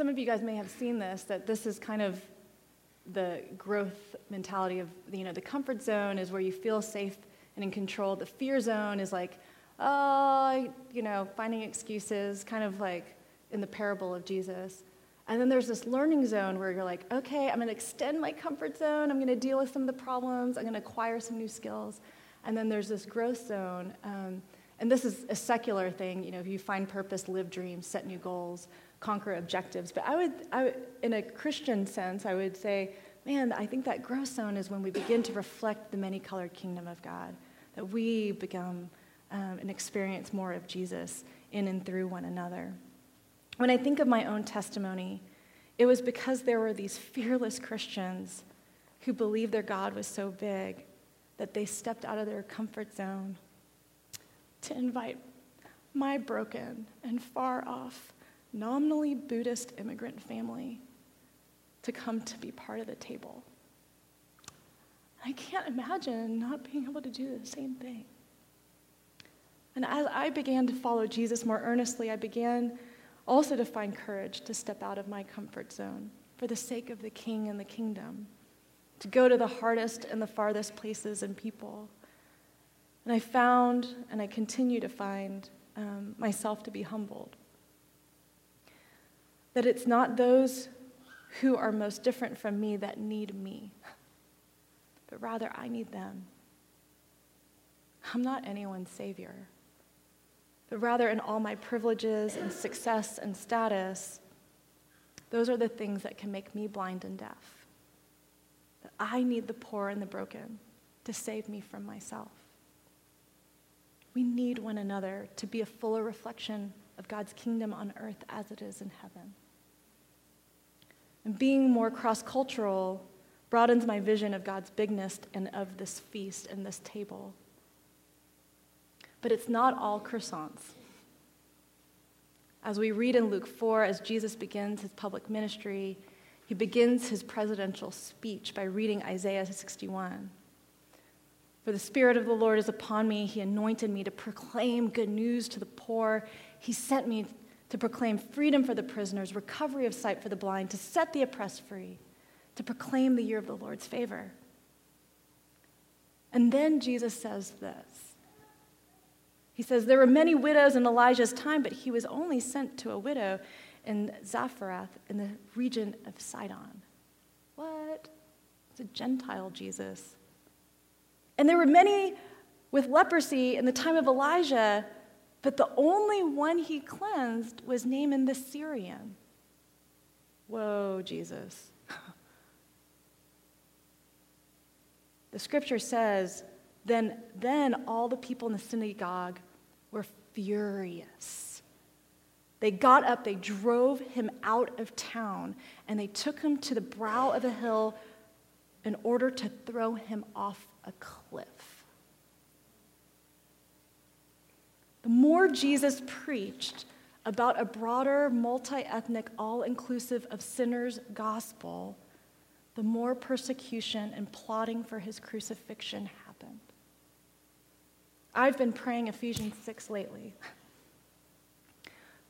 Some 0.00 0.08
of 0.08 0.18
you 0.18 0.24
guys 0.24 0.40
may 0.40 0.56
have 0.56 0.70
seen 0.70 0.98
this, 0.98 1.24
that 1.24 1.46
this 1.46 1.66
is 1.66 1.78
kind 1.78 2.00
of 2.00 2.18
the 3.12 3.42
growth 3.58 4.16
mentality 4.30 4.78
of, 4.78 4.88
you 5.12 5.24
know, 5.24 5.32
the 5.34 5.42
comfort 5.42 5.82
zone 5.82 6.18
is 6.18 6.32
where 6.32 6.40
you 6.40 6.52
feel 6.52 6.80
safe 6.80 7.18
and 7.54 7.62
in 7.62 7.70
control. 7.70 8.16
The 8.16 8.24
fear 8.24 8.60
zone 8.60 8.98
is 8.98 9.12
like, 9.12 9.38
oh, 9.78 10.72
you 10.90 11.02
know, 11.02 11.28
finding 11.36 11.60
excuses, 11.60 12.44
kind 12.44 12.64
of 12.64 12.80
like 12.80 13.14
in 13.50 13.60
the 13.60 13.66
parable 13.66 14.14
of 14.14 14.24
Jesus. 14.24 14.84
And 15.28 15.38
then 15.38 15.50
there's 15.50 15.66
this 15.66 15.84
learning 15.84 16.26
zone 16.26 16.58
where 16.58 16.72
you're 16.72 16.82
like, 16.82 17.04
okay, 17.12 17.50
I'm 17.50 17.56
going 17.56 17.68
to 17.68 17.74
extend 17.74 18.22
my 18.22 18.32
comfort 18.32 18.78
zone. 18.78 19.10
I'm 19.10 19.18
going 19.18 19.26
to 19.26 19.36
deal 19.36 19.58
with 19.58 19.70
some 19.70 19.82
of 19.82 19.86
the 19.86 20.02
problems. 20.02 20.56
I'm 20.56 20.62
going 20.62 20.72
to 20.72 20.80
acquire 20.80 21.20
some 21.20 21.36
new 21.36 21.46
skills. 21.46 22.00
And 22.46 22.56
then 22.56 22.70
there's 22.70 22.88
this 22.88 23.04
growth 23.04 23.46
zone. 23.46 23.92
Um, 24.02 24.40
and 24.78 24.90
this 24.90 25.04
is 25.04 25.26
a 25.28 25.36
secular 25.36 25.90
thing. 25.90 26.24
You 26.24 26.30
know, 26.30 26.40
if 26.40 26.46
you 26.46 26.58
find 26.58 26.88
purpose, 26.88 27.28
live 27.28 27.50
dreams, 27.50 27.86
set 27.86 28.06
new 28.06 28.16
goals 28.16 28.66
conquer 29.00 29.34
objectives. 29.34 29.90
But 29.90 30.06
I 30.06 30.16
would, 30.16 30.32
I 30.52 30.74
in 31.02 31.14
a 31.14 31.22
Christian 31.22 31.86
sense, 31.86 32.26
I 32.26 32.34
would 32.34 32.56
say, 32.56 32.92
man, 33.26 33.52
I 33.52 33.66
think 33.66 33.84
that 33.86 34.02
growth 34.02 34.28
zone 34.28 34.56
is 34.56 34.70
when 34.70 34.82
we 34.82 34.90
begin 34.90 35.22
to 35.24 35.32
reflect 35.32 35.90
the 35.90 35.96
many 35.96 36.18
colored 36.18 36.52
kingdom 36.52 36.86
of 36.86 37.00
God, 37.02 37.34
that 37.74 37.84
we 37.84 38.32
become 38.32 38.90
um, 39.30 39.58
and 39.60 39.70
experience 39.70 40.32
more 40.32 40.52
of 40.52 40.66
Jesus 40.66 41.24
in 41.52 41.68
and 41.68 41.84
through 41.84 42.08
one 42.08 42.24
another. 42.24 42.72
When 43.56 43.70
I 43.70 43.76
think 43.76 43.98
of 43.98 44.08
my 44.08 44.24
own 44.24 44.44
testimony, 44.44 45.22
it 45.78 45.86
was 45.86 46.02
because 46.02 46.42
there 46.42 46.60
were 46.60 46.72
these 46.72 46.96
fearless 46.96 47.58
Christians 47.58 48.44
who 49.00 49.12
believed 49.12 49.52
their 49.52 49.62
God 49.62 49.94
was 49.94 50.06
so 50.06 50.30
big 50.30 50.84
that 51.38 51.54
they 51.54 51.64
stepped 51.64 52.04
out 52.04 52.18
of 52.18 52.26
their 52.26 52.42
comfort 52.42 52.94
zone 52.94 53.36
to 54.62 54.76
invite 54.76 55.18
my 55.94 56.18
broken 56.18 56.86
and 57.02 57.22
far 57.22 57.66
off 57.66 58.12
nominally 58.52 59.14
Buddhist 59.14 59.72
immigrant 59.78 60.20
family 60.20 60.80
to 61.82 61.92
come 61.92 62.20
to 62.22 62.38
be 62.38 62.50
part 62.50 62.80
of 62.80 62.86
the 62.86 62.96
table. 62.96 63.42
I 65.24 65.32
can't 65.32 65.66
imagine 65.66 66.38
not 66.38 66.70
being 66.70 66.84
able 66.84 67.02
to 67.02 67.10
do 67.10 67.38
the 67.38 67.46
same 67.46 67.74
thing. 67.74 68.04
And 69.76 69.84
as 69.84 70.06
I 70.12 70.30
began 70.30 70.66
to 70.66 70.72
follow 70.72 71.06
Jesus 71.06 71.44
more 71.44 71.60
earnestly, 71.62 72.10
I 72.10 72.16
began 72.16 72.78
also 73.26 73.56
to 73.56 73.64
find 73.64 73.94
courage 73.94 74.40
to 74.42 74.54
step 74.54 74.82
out 74.82 74.98
of 74.98 75.08
my 75.08 75.22
comfort 75.22 75.72
zone 75.72 76.10
for 76.36 76.46
the 76.46 76.56
sake 76.56 76.90
of 76.90 77.02
the 77.02 77.10
king 77.10 77.48
and 77.48 77.60
the 77.60 77.64
kingdom, 77.64 78.26
to 78.98 79.08
go 79.08 79.28
to 79.28 79.36
the 79.36 79.46
hardest 79.46 80.06
and 80.06 80.20
the 80.20 80.26
farthest 80.26 80.74
places 80.74 81.22
and 81.22 81.36
people. 81.36 81.88
And 83.04 83.14
I 83.14 83.18
found, 83.18 83.94
and 84.10 84.20
I 84.20 84.26
continue 84.26 84.80
to 84.80 84.88
find, 84.88 85.48
um, 85.76 86.14
myself 86.18 86.62
to 86.64 86.70
be 86.70 86.82
humbled 86.82 87.36
that 89.54 89.66
it's 89.66 89.86
not 89.86 90.16
those 90.16 90.68
who 91.40 91.56
are 91.56 91.72
most 91.72 92.02
different 92.02 92.36
from 92.36 92.60
me 92.60 92.76
that 92.76 92.98
need 92.98 93.34
me, 93.34 93.72
but 95.08 95.20
rather 95.20 95.50
I 95.54 95.68
need 95.68 95.92
them. 95.92 96.26
I'm 98.12 98.22
not 98.22 98.46
anyone's 98.46 98.90
savior, 98.90 99.48
but 100.68 100.80
rather 100.80 101.08
in 101.08 101.20
all 101.20 101.40
my 101.40 101.54
privileges 101.56 102.36
and 102.36 102.52
success 102.52 103.18
and 103.18 103.36
status, 103.36 104.20
those 105.30 105.48
are 105.48 105.56
the 105.56 105.68
things 105.68 106.02
that 106.02 106.18
can 106.18 106.32
make 106.32 106.54
me 106.54 106.66
blind 106.66 107.04
and 107.04 107.16
deaf. 107.16 107.66
That 108.82 108.92
I 108.98 109.22
need 109.22 109.46
the 109.46 109.54
poor 109.54 109.88
and 109.88 110.02
the 110.02 110.06
broken 110.06 110.58
to 111.04 111.12
save 111.12 111.48
me 111.48 111.60
from 111.60 111.84
myself. 111.86 112.30
We 114.14 114.24
need 114.24 114.58
one 114.58 114.78
another 114.78 115.28
to 115.36 115.46
be 115.46 115.60
a 115.60 115.66
fuller 115.66 116.02
reflection 116.02 116.72
of 117.00 117.08
God's 117.08 117.32
kingdom 117.32 117.72
on 117.72 117.94
earth 117.98 118.24
as 118.28 118.50
it 118.50 118.60
is 118.60 118.82
in 118.82 118.92
heaven. 119.00 119.32
And 121.24 121.38
being 121.38 121.70
more 121.70 121.90
cross 121.90 122.22
cultural 122.22 123.04
broadens 123.48 123.86
my 123.86 123.98
vision 123.98 124.34
of 124.34 124.44
God's 124.44 124.68
bigness 124.68 125.18
and 125.32 125.48
of 125.54 125.78
this 125.78 125.98
feast 125.98 126.46
and 126.46 126.64
this 126.64 126.80
table. 126.84 127.34
But 129.22 129.32
it's 129.32 129.48
not 129.48 129.76
all 129.76 129.98
croissants. 129.98 130.74
As 132.62 132.78
we 132.78 132.92
read 132.92 133.16
in 133.16 133.30
Luke 133.30 133.46
4, 133.46 133.84
as 133.84 134.00
Jesus 134.00 134.36
begins 134.36 134.82
his 134.82 134.90
public 134.90 135.30
ministry, 135.30 135.96
he 136.46 136.54
begins 136.54 137.08
his 137.08 137.22
presidential 137.22 137.90
speech 137.90 138.52
by 138.54 138.64
reading 138.64 139.02
Isaiah 139.04 139.46
61. 139.46 140.30
For 141.64 141.72
the 141.72 141.78
Spirit 141.78 142.16
of 142.16 142.26
the 142.26 142.32
Lord 142.32 142.58
is 142.58 142.68
upon 142.68 143.06
me. 143.06 143.26
He 143.26 143.40
anointed 143.40 143.90
me 143.90 144.02
to 144.04 144.10
proclaim 144.10 144.88
good 144.88 145.08
news 145.08 145.48
to 145.50 145.60
the 145.60 145.66
poor. 145.66 146.26
He 146.60 146.72
sent 146.72 147.08
me 147.08 147.26
to 147.70 147.78
proclaim 147.78 148.18
freedom 148.18 148.62
for 148.62 148.74
the 148.74 148.82
prisoners, 148.82 149.34
recovery 149.34 149.86
of 149.86 149.94
sight 149.94 150.22
for 150.22 150.28
the 150.28 150.36
blind, 150.36 150.70
to 150.70 150.76
set 150.76 151.12
the 151.12 151.22
oppressed 151.22 151.66
free, 151.66 151.98
to 152.56 152.62
proclaim 152.62 153.16
the 153.16 153.22
year 153.22 153.38
of 153.38 153.46
the 153.46 153.56
Lord's 153.56 153.86
favor. 153.86 154.30
And 156.32 156.52
then 156.52 156.80
Jesus 156.80 157.14
says 157.14 157.54
this 157.60 158.14
He 159.54 159.62
says, 159.62 159.86
There 159.86 159.98
were 159.98 160.06
many 160.06 160.34
widows 160.34 160.76
in 160.76 160.86
Elijah's 160.86 161.32
time, 161.32 161.62
but 161.62 161.72
he 161.72 161.90
was 161.90 162.04
only 162.04 162.40
sent 162.40 162.76
to 162.78 162.90
a 162.90 162.98
widow 162.98 163.40
in 163.84 164.12
Zarephath 164.24 164.98
in 165.08 165.16
the 165.16 165.28
region 165.54 165.96
of 166.06 166.20
Sidon. 166.20 166.82
What? 167.56 168.08
It's 168.70 168.80
a 168.80 168.84
Gentile 168.84 169.50
Jesus. 169.50 170.16
And 171.38 171.48
there 171.48 171.56
were 171.56 171.66
many 171.66 172.14
with 172.70 172.86
leprosy 172.86 173.56
in 173.56 173.64
the 173.64 173.72
time 173.72 173.96
of 173.96 174.06
Elijah, 174.06 174.84
but 175.42 175.56
the 175.56 175.68
only 175.76 176.22
one 176.22 176.58
he 176.58 176.80
cleansed 176.80 177.62
was 177.66 177.86
Naaman 177.86 178.24
the 178.26 178.34
Syrian. 178.34 179.16
Whoa, 180.48 181.00
Jesus. 181.04 181.70
the 185.30 185.38
scripture 185.38 185.78
says, 185.78 186.44
then, 186.84 187.18
then 187.38 187.84
all 187.86 188.08
the 188.08 188.16
people 188.16 188.48
in 188.48 188.52
the 188.52 188.58
synagogue 188.58 189.38
were 189.92 190.04
furious. 190.32 191.62
They 192.60 192.70
got 192.70 193.04
up, 193.04 193.24
they 193.24 193.36
drove 193.36 194.00
him 194.00 194.30
out 194.42 194.78
of 194.78 194.94
town, 194.94 195.56
and 195.88 195.98
they 195.98 196.08
took 196.08 196.40
him 196.40 196.58
to 196.58 196.74
the 196.74 196.80
brow 196.80 197.30
of 197.30 197.44
a 197.44 197.50
hill 197.50 197.96
in 198.84 198.96
order 199.02 199.30
to 199.30 199.48
throw 199.66 199.94
him 199.94 200.24
off 200.36 200.66
a 200.84 200.92
cliff. 200.92 201.46
The 205.02 205.08
more 205.08 205.48
Jesus 205.48 206.02
preached 206.06 206.84
about 207.24 207.60
a 207.60 207.64
broader, 207.64 208.30
multi 208.30 208.76
ethnic, 208.76 209.30
all 209.38 209.62
inclusive 209.62 210.26
of 210.30 210.42
sinners 210.42 211.00
gospel, 211.14 211.96
the 212.74 212.82
more 212.82 213.14
persecution 213.14 214.12
and 214.14 214.30
plotting 214.32 214.84
for 214.84 214.98
his 214.98 215.18
crucifixion 215.18 216.08
happened. 216.26 216.60
I've 218.34 218.56
been 218.56 218.72
praying 218.72 219.08
Ephesians 219.08 219.54
6 219.64 219.90
lately. 219.90 220.34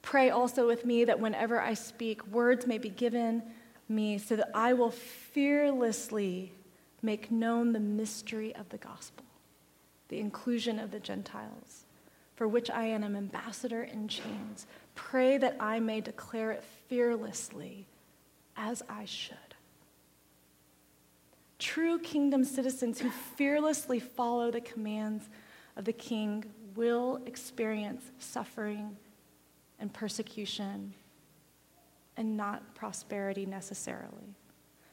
Pray 0.02 0.30
also 0.30 0.66
with 0.66 0.84
me 0.84 1.04
that 1.04 1.20
whenever 1.20 1.60
I 1.60 1.74
speak, 1.74 2.26
words 2.28 2.66
may 2.66 2.78
be 2.78 2.88
given 2.88 3.42
me 3.88 4.18
so 4.18 4.36
that 4.36 4.50
I 4.54 4.72
will 4.72 4.90
fearlessly 4.90 6.52
make 7.02 7.30
known 7.30 7.72
the 7.72 7.80
mystery 7.80 8.54
of 8.54 8.68
the 8.70 8.78
gospel, 8.78 9.24
the 10.08 10.20
inclusion 10.20 10.78
of 10.78 10.90
the 10.90 11.00
Gentiles, 11.00 11.84
for 12.40 12.48
which 12.48 12.70
I 12.70 12.86
am 12.86 13.02
an 13.02 13.16
ambassador 13.16 13.82
in 13.82 14.08
chains. 14.08 14.66
Pray 14.94 15.36
that 15.36 15.58
I 15.60 15.78
may 15.78 16.00
declare 16.00 16.52
it 16.52 16.64
fearlessly 16.88 17.86
as 18.56 18.82
I 18.88 19.04
should. 19.04 19.36
True 21.58 21.98
kingdom 21.98 22.44
citizens 22.44 22.98
who 22.98 23.10
fearlessly 23.10 24.00
follow 24.00 24.50
the 24.50 24.62
commands 24.62 25.28
of 25.76 25.84
the 25.84 25.92
king 25.92 26.46
will 26.74 27.20
experience 27.26 28.10
suffering 28.18 28.96
and 29.78 29.92
persecution 29.92 30.94
and 32.16 32.38
not 32.38 32.74
prosperity 32.74 33.44
necessarily. 33.44 34.34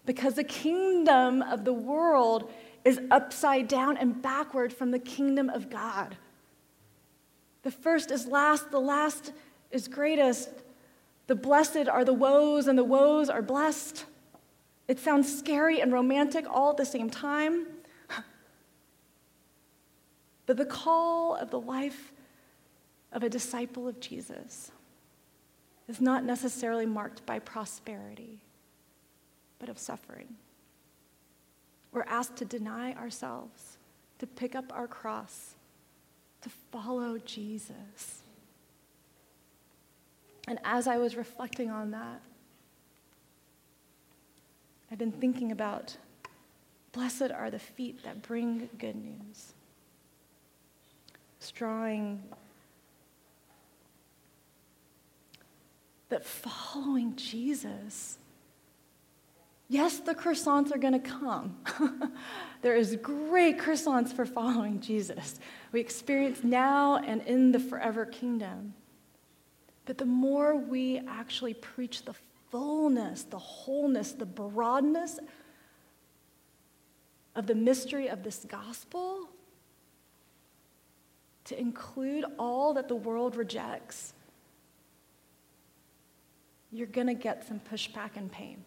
Because 0.06 0.34
the 0.34 0.44
kingdom 0.44 1.42
of 1.42 1.64
the 1.64 1.72
world 1.72 2.52
is 2.84 3.00
upside 3.10 3.70
down 3.70 3.96
and 3.96 4.22
backward 4.22 4.74
from 4.74 4.92
the 4.92 5.00
kingdom 5.00 5.50
of 5.50 5.70
God. 5.70 6.18
The 7.68 7.72
first 7.72 8.12
is 8.12 8.28
last, 8.28 8.72
the 8.72 8.80
last 8.80 9.34
is 9.72 9.90
greatest. 9.90 10.50
The 11.28 11.36
blessed 11.36 11.90
are 11.90 12.06
the 12.06 12.14
woes, 12.14 12.66
and 12.66 12.80
the 12.80 12.84
woes 12.86 13.28
are 13.28 13.42
blessed. 13.42 14.06
It 14.88 15.00
sounds 15.00 15.38
scary 15.38 15.82
and 15.82 15.92
romantic 15.92 16.46
all 16.50 16.70
at 16.70 16.78
the 16.78 16.86
same 16.86 17.10
time. 17.10 17.68
But 20.46 20.56
the 20.56 20.66
call 20.66 21.36
of 21.36 21.50
the 21.50 21.60
life 21.60 22.14
of 23.12 23.24
a 23.24 23.30
disciple 23.30 23.86
of 23.86 24.00
Jesus 24.00 24.72
is 25.90 26.00
not 26.00 26.24
necessarily 26.24 26.86
marked 26.86 27.26
by 27.26 27.40
prosperity, 27.40 28.40
but 29.60 29.68
of 29.68 29.78
suffering. 29.78 30.38
We're 31.92 32.04
asked 32.04 32.38
to 32.38 32.46
deny 32.46 32.94
ourselves, 32.94 33.78
to 34.20 34.26
pick 34.26 34.56
up 34.56 34.72
our 34.74 34.88
cross, 34.88 35.57
follow 36.84 37.18
Jesus. 37.20 38.24
And 40.48 40.60
as 40.64 40.88
I 40.88 40.98
was 40.98 41.16
reflecting 41.16 41.70
on 41.70 41.92
that, 41.92 42.22
I've 44.92 44.98
been 44.98 45.12
thinking 45.12 45.52
about 45.52 45.98
blessed 46.94 47.32
are 47.34 47.52
the 47.52 47.60
feet 47.60 48.04
that 48.04 48.22
bring 48.22 48.70
good 48.78 48.96
news, 48.96 49.54
drawing 51.54 52.22
that 56.10 56.26
following 56.26 57.16
Jesus, 57.16 58.18
yes, 59.68 60.00
the 60.00 60.16
croissants 60.16 60.74
are 60.74 60.78
going 60.78 60.94
to 60.94 61.00
come. 61.00 61.58
there 62.62 62.76
is 62.76 62.96
great 63.02 63.58
croissants 63.58 64.14
for 64.14 64.26
following 64.26 64.80
Jesus. 64.80 65.40
We 65.72 65.80
experience 65.80 66.44
now 66.44 66.98
and 66.98 67.22
in 67.24 67.52
the 67.52 67.60
forever 67.60 68.06
kingdom. 68.06 68.74
But 69.86 69.98
the 69.98 70.06
more 70.06 70.56
we 70.56 71.00
actually 71.08 71.54
preach 71.54 72.04
the 72.04 72.16
fullness, 72.52 73.24
the 73.24 73.38
wholeness, 73.38 74.14
the 74.14 74.26
broadness 74.26 75.20
of 77.36 77.48
the 77.48 77.56
mystery 77.56 78.08
of 78.08 78.24
this 78.24 78.46
gospel, 78.48 79.30
to 81.46 81.60
include 81.60 82.26
all 82.38 82.74
that 82.74 82.88
the 82.88 82.96
world 82.96 83.36
rejects, 83.36 84.14
you're 86.72 86.88
going 86.88 87.08
to 87.08 87.14
get 87.14 87.48
some 87.48 87.62
pushback 87.72 88.12
and 88.16 88.32
pain. 88.32 88.64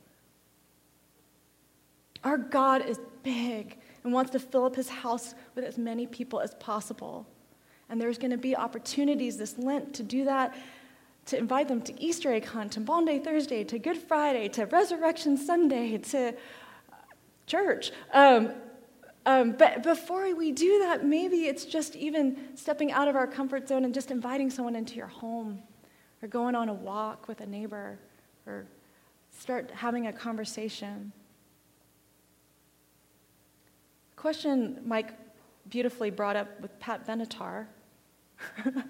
Our 2.24 2.38
God 2.38 2.86
is 2.86 2.98
big 3.22 3.76
and 4.04 4.12
wants 4.12 4.30
to 4.30 4.38
fill 4.38 4.64
up 4.64 4.76
his 4.76 4.88
house 4.88 5.34
with 5.54 5.64
as 5.64 5.78
many 5.78 6.06
people 6.06 6.40
as 6.40 6.54
possible. 6.54 7.26
And 7.88 8.00
there's 8.00 8.18
going 8.18 8.30
to 8.30 8.38
be 8.38 8.56
opportunities 8.56 9.36
this 9.36 9.58
Lent 9.58 9.94
to 9.94 10.02
do 10.02 10.24
that, 10.24 10.56
to 11.26 11.36
invite 11.36 11.68
them 11.68 11.82
to 11.82 12.02
Easter 12.02 12.32
egg 12.32 12.46
hunt, 12.46 12.72
to 12.72 12.80
Maundy 12.80 13.18
Thursday, 13.18 13.64
to 13.64 13.78
Good 13.78 13.98
Friday, 13.98 14.48
to 14.50 14.66
Resurrection 14.66 15.36
Sunday, 15.36 15.98
to 15.98 16.34
church. 17.46 17.90
Um, 18.12 18.52
um, 19.26 19.52
but 19.52 19.82
before 19.82 20.34
we 20.34 20.52
do 20.52 20.78
that, 20.80 21.04
maybe 21.04 21.46
it's 21.46 21.64
just 21.64 21.94
even 21.94 22.36
stepping 22.54 22.90
out 22.90 23.08
of 23.08 23.16
our 23.16 23.26
comfort 23.26 23.68
zone 23.68 23.84
and 23.84 23.92
just 23.92 24.10
inviting 24.10 24.50
someone 24.50 24.74
into 24.74 24.94
your 24.94 25.08
home 25.08 25.62
or 26.22 26.28
going 26.28 26.54
on 26.54 26.68
a 26.68 26.72
walk 26.72 27.28
with 27.28 27.40
a 27.40 27.46
neighbor 27.46 27.98
or 28.46 28.66
start 29.36 29.70
having 29.72 30.06
a 30.06 30.12
conversation. 30.12 31.12
Question 34.20 34.78
Mike 34.84 35.14
beautifully 35.70 36.10
brought 36.10 36.36
up 36.36 36.60
with 36.60 36.78
Pat 36.78 37.06
Benatar 37.06 37.66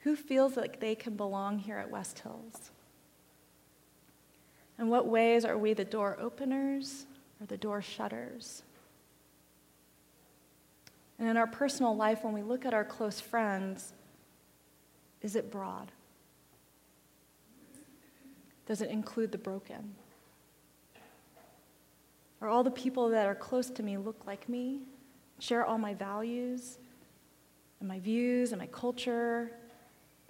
who 0.00 0.14
feels 0.14 0.56
like 0.56 0.78
they 0.78 0.94
can 0.94 1.16
belong 1.16 1.58
here 1.58 1.76
at 1.78 1.90
West 1.90 2.20
Hills? 2.20 2.70
In 4.78 4.88
what 4.88 5.08
ways 5.08 5.44
are 5.44 5.58
we 5.58 5.74
the 5.74 5.84
door 5.84 6.16
openers 6.20 7.06
or 7.40 7.46
the 7.46 7.56
door 7.56 7.82
shutters? 7.82 8.62
And 11.18 11.28
in 11.28 11.36
our 11.36 11.48
personal 11.48 11.96
life, 11.96 12.22
when 12.22 12.32
we 12.32 12.42
look 12.42 12.64
at 12.64 12.72
our 12.72 12.84
close 12.84 13.20
friends, 13.20 13.92
is 15.22 15.34
it 15.34 15.50
broad? 15.50 15.90
Does 18.66 18.80
it 18.80 18.90
include 18.90 19.32
the 19.32 19.38
broken? 19.38 19.96
Are 22.40 22.48
all 22.48 22.62
the 22.62 22.70
people 22.70 23.10
that 23.10 23.26
are 23.26 23.34
close 23.34 23.70
to 23.70 23.82
me 23.82 23.96
look 23.96 24.26
like 24.26 24.48
me, 24.48 24.80
share 25.38 25.64
all 25.64 25.78
my 25.78 25.94
values 25.94 26.78
and 27.80 27.88
my 27.88 27.98
views 27.98 28.52
and 28.52 28.60
my 28.60 28.66
culture, 28.66 29.52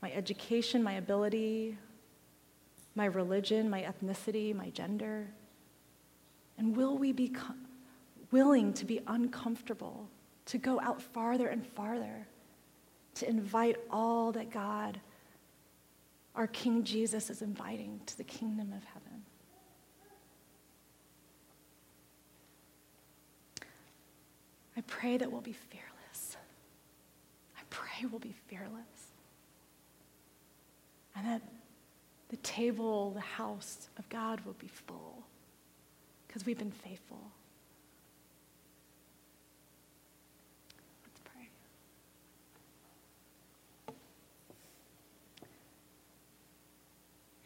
my 0.02 0.10
education, 0.12 0.82
my 0.82 0.94
ability, 0.94 1.76
my 2.94 3.06
religion, 3.06 3.70
my 3.70 3.82
ethnicity, 3.82 4.54
my 4.54 4.70
gender? 4.70 5.28
And 6.58 6.76
will 6.76 6.98
we 6.98 7.12
be 7.12 7.32
willing 8.30 8.72
to 8.74 8.84
be 8.84 9.00
uncomfortable, 9.06 10.08
to 10.46 10.58
go 10.58 10.80
out 10.80 11.00
farther 11.00 11.48
and 11.48 11.66
farther, 11.66 12.26
to 13.14 13.28
invite 13.28 13.76
all 13.90 14.32
that 14.32 14.50
God 14.50 15.00
our 16.34 16.46
King 16.46 16.84
Jesus 16.84 17.28
is 17.28 17.42
inviting 17.42 18.00
to 18.06 18.16
the 18.16 18.24
kingdom 18.24 18.72
of 18.72 18.84
heaven. 18.84 19.09
I 24.80 24.82
pray 24.86 25.18
that 25.18 25.30
we'll 25.30 25.42
be 25.42 25.52
fearless. 25.52 26.38
I 27.54 27.60
pray 27.68 28.08
we'll 28.10 28.18
be 28.18 28.34
fearless. 28.46 29.10
And 31.14 31.26
that 31.26 31.42
the 32.30 32.38
table, 32.38 33.10
the 33.10 33.20
house 33.20 33.90
of 33.98 34.08
God 34.08 34.40
will 34.46 34.54
be 34.54 34.68
full 34.68 35.22
because 36.26 36.46
we've 36.46 36.56
been 36.56 36.70
faithful. 36.70 37.20
Let's 41.06 41.20
pray. 41.26 41.48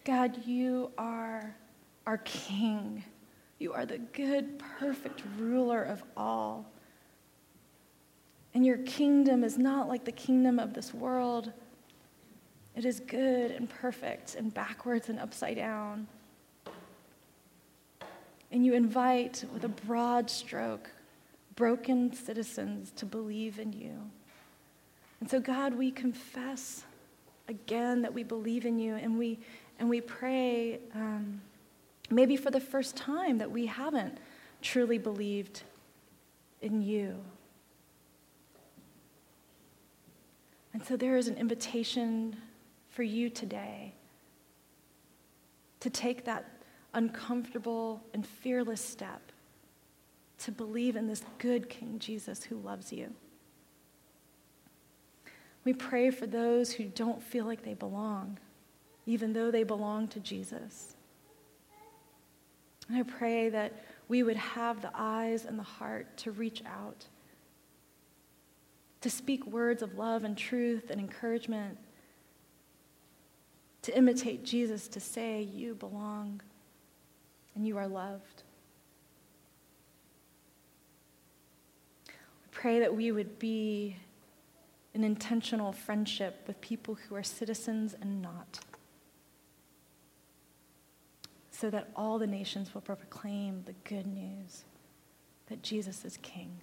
God, 0.05 0.47
you 0.47 0.93
are 0.97 1.57
our 2.07 2.19
King. 2.19 3.03
You 3.59 3.73
are 3.73 3.87
the 3.87 3.99
good, 3.99 4.61
perfect 4.79 5.25
ruler 5.37 5.83
of 5.83 6.05
all. 6.17 6.67
And 8.55 8.65
your 8.65 8.79
kingdom 8.79 9.43
is 9.43 9.59
not 9.59 9.89
like 9.89 10.05
the 10.05 10.13
kingdom 10.13 10.59
of 10.59 10.75
this 10.75 10.95
world. 10.95 11.53
It 12.77 12.85
is 12.85 13.01
good 13.01 13.51
and 13.51 13.69
perfect 13.69 14.37
and 14.37 14.55
backwards 14.55 15.09
and 15.09 15.19
upside 15.19 15.57
down. 15.57 16.07
And 18.53 18.65
you 18.65 18.75
invite, 18.75 19.45
with 19.53 19.65
a 19.65 19.69
broad 19.69 20.31
stroke, 20.31 20.89
broken 21.57 22.13
citizens 22.13 22.93
to 22.97 23.05
believe 23.05 23.59
in 23.59 23.73
you. 23.73 24.11
And 25.21 25.29
so, 25.29 25.41
God, 25.41 25.75
we 25.75 25.91
confess 25.91 26.85
again 27.49 28.03
that 28.03 28.15
we 28.15 28.23
believe 28.23 28.65
in 28.65 28.79
you, 28.79 28.95
and 28.95 29.19
we, 29.19 29.39
and 29.79 29.89
we 29.89 30.01
pray, 30.01 30.79
um, 30.95 31.41
maybe 32.11 32.37
for 32.37 32.51
the 32.51 32.61
first 32.61 32.97
time, 32.97 33.39
that 33.39 33.51
we 33.51 33.67
haven't 33.67 34.19
truly 34.63 34.99
believed 34.99 35.63
in 36.63 36.81
you. 36.81 37.17
And 40.75 40.85
so, 40.85 40.97
there 40.97 41.17
is 41.17 41.29
an 41.29 41.39
invitation 41.39 42.37
for 42.91 43.05
you 43.05 43.31
today 43.31 43.95
to 45.81 45.89
take 45.89 46.25
that 46.25 46.45
uncomfortable 46.93 48.03
and 48.13 48.27
fearless 48.27 48.81
step 48.81 49.33
to 50.39 50.53
believe 50.53 50.97
in 50.97 51.07
this 51.07 51.23
good 51.39 51.69
King 51.69 51.99
Jesus 51.99 52.45
who 52.45 52.57
loves 52.57 52.93
you. 52.93 53.15
We 55.65 55.73
pray 55.73 56.11
for 56.11 56.27
those 56.27 56.73
who 56.73 56.85
don't 56.85 57.23
feel 57.23 57.47
like 57.47 57.63
they 57.63 57.75
belong, 57.75 58.39
even 59.07 59.33
though 59.33 59.51
they 59.51 59.63
belong 59.63 60.09
to 60.09 60.21
Jesus. 60.21 60.97
And 62.89 62.99
I 62.99 63.03
pray 63.03 63.49
that 63.49 63.85
we 64.09 64.23
would 64.23 64.37
have 64.37 64.83
the 64.83 64.91
eyes 64.95 65.47
and 65.47 65.59
the 65.59 65.63
heart 65.63 66.17
to 66.19 66.33
reach 66.33 66.63
out, 66.67 67.07
to 69.05 69.11
speak 69.11 69.47
words 69.47 69.83
of 69.83 69.99
love 69.99 70.25
and 70.25 70.35
truth 70.35 70.89
and 70.89 70.99
encouragement, 70.99 71.77
to 73.83 73.95
imitate 73.95 74.47
Jesus, 74.47 74.89
to 74.89 74.99
say, 74.99 75.43
You 75.43 75.75
belong 75.75 76.41
and 77.55 77.67
you 77.67 77.77
are 77.77 77.87
loved. 77.87 78.45
We 82.09 82.49
pray 82.51 82.81
that 82.81 82.97
we 82.97 83.13
would 83.13 83.39
be 83.39 83.97
an 84.95 85.05
intentional 85.05 85.71
friendship 85.71 86.43
with 86.47 86.59
people 86.63 86.95
who 86.95 87.15
are 87.15 87.23
citizens 87.23 87.95
and 88.01 88.23
not, 88.23 88.61
so 91.51 91.69
that 91.69 91.91
all 91.95 92.19
the 92.19 92.27
nations 92.27 92.73
will 92.73 92.81
proclaim 92.81 93.65
the 93.67 93.75
good 93.87 94.07
news 94.07 94.65
that 95.49 95.63
Jesus 95.63 96.07
is 96.07 96.17
King. 96.23 96.63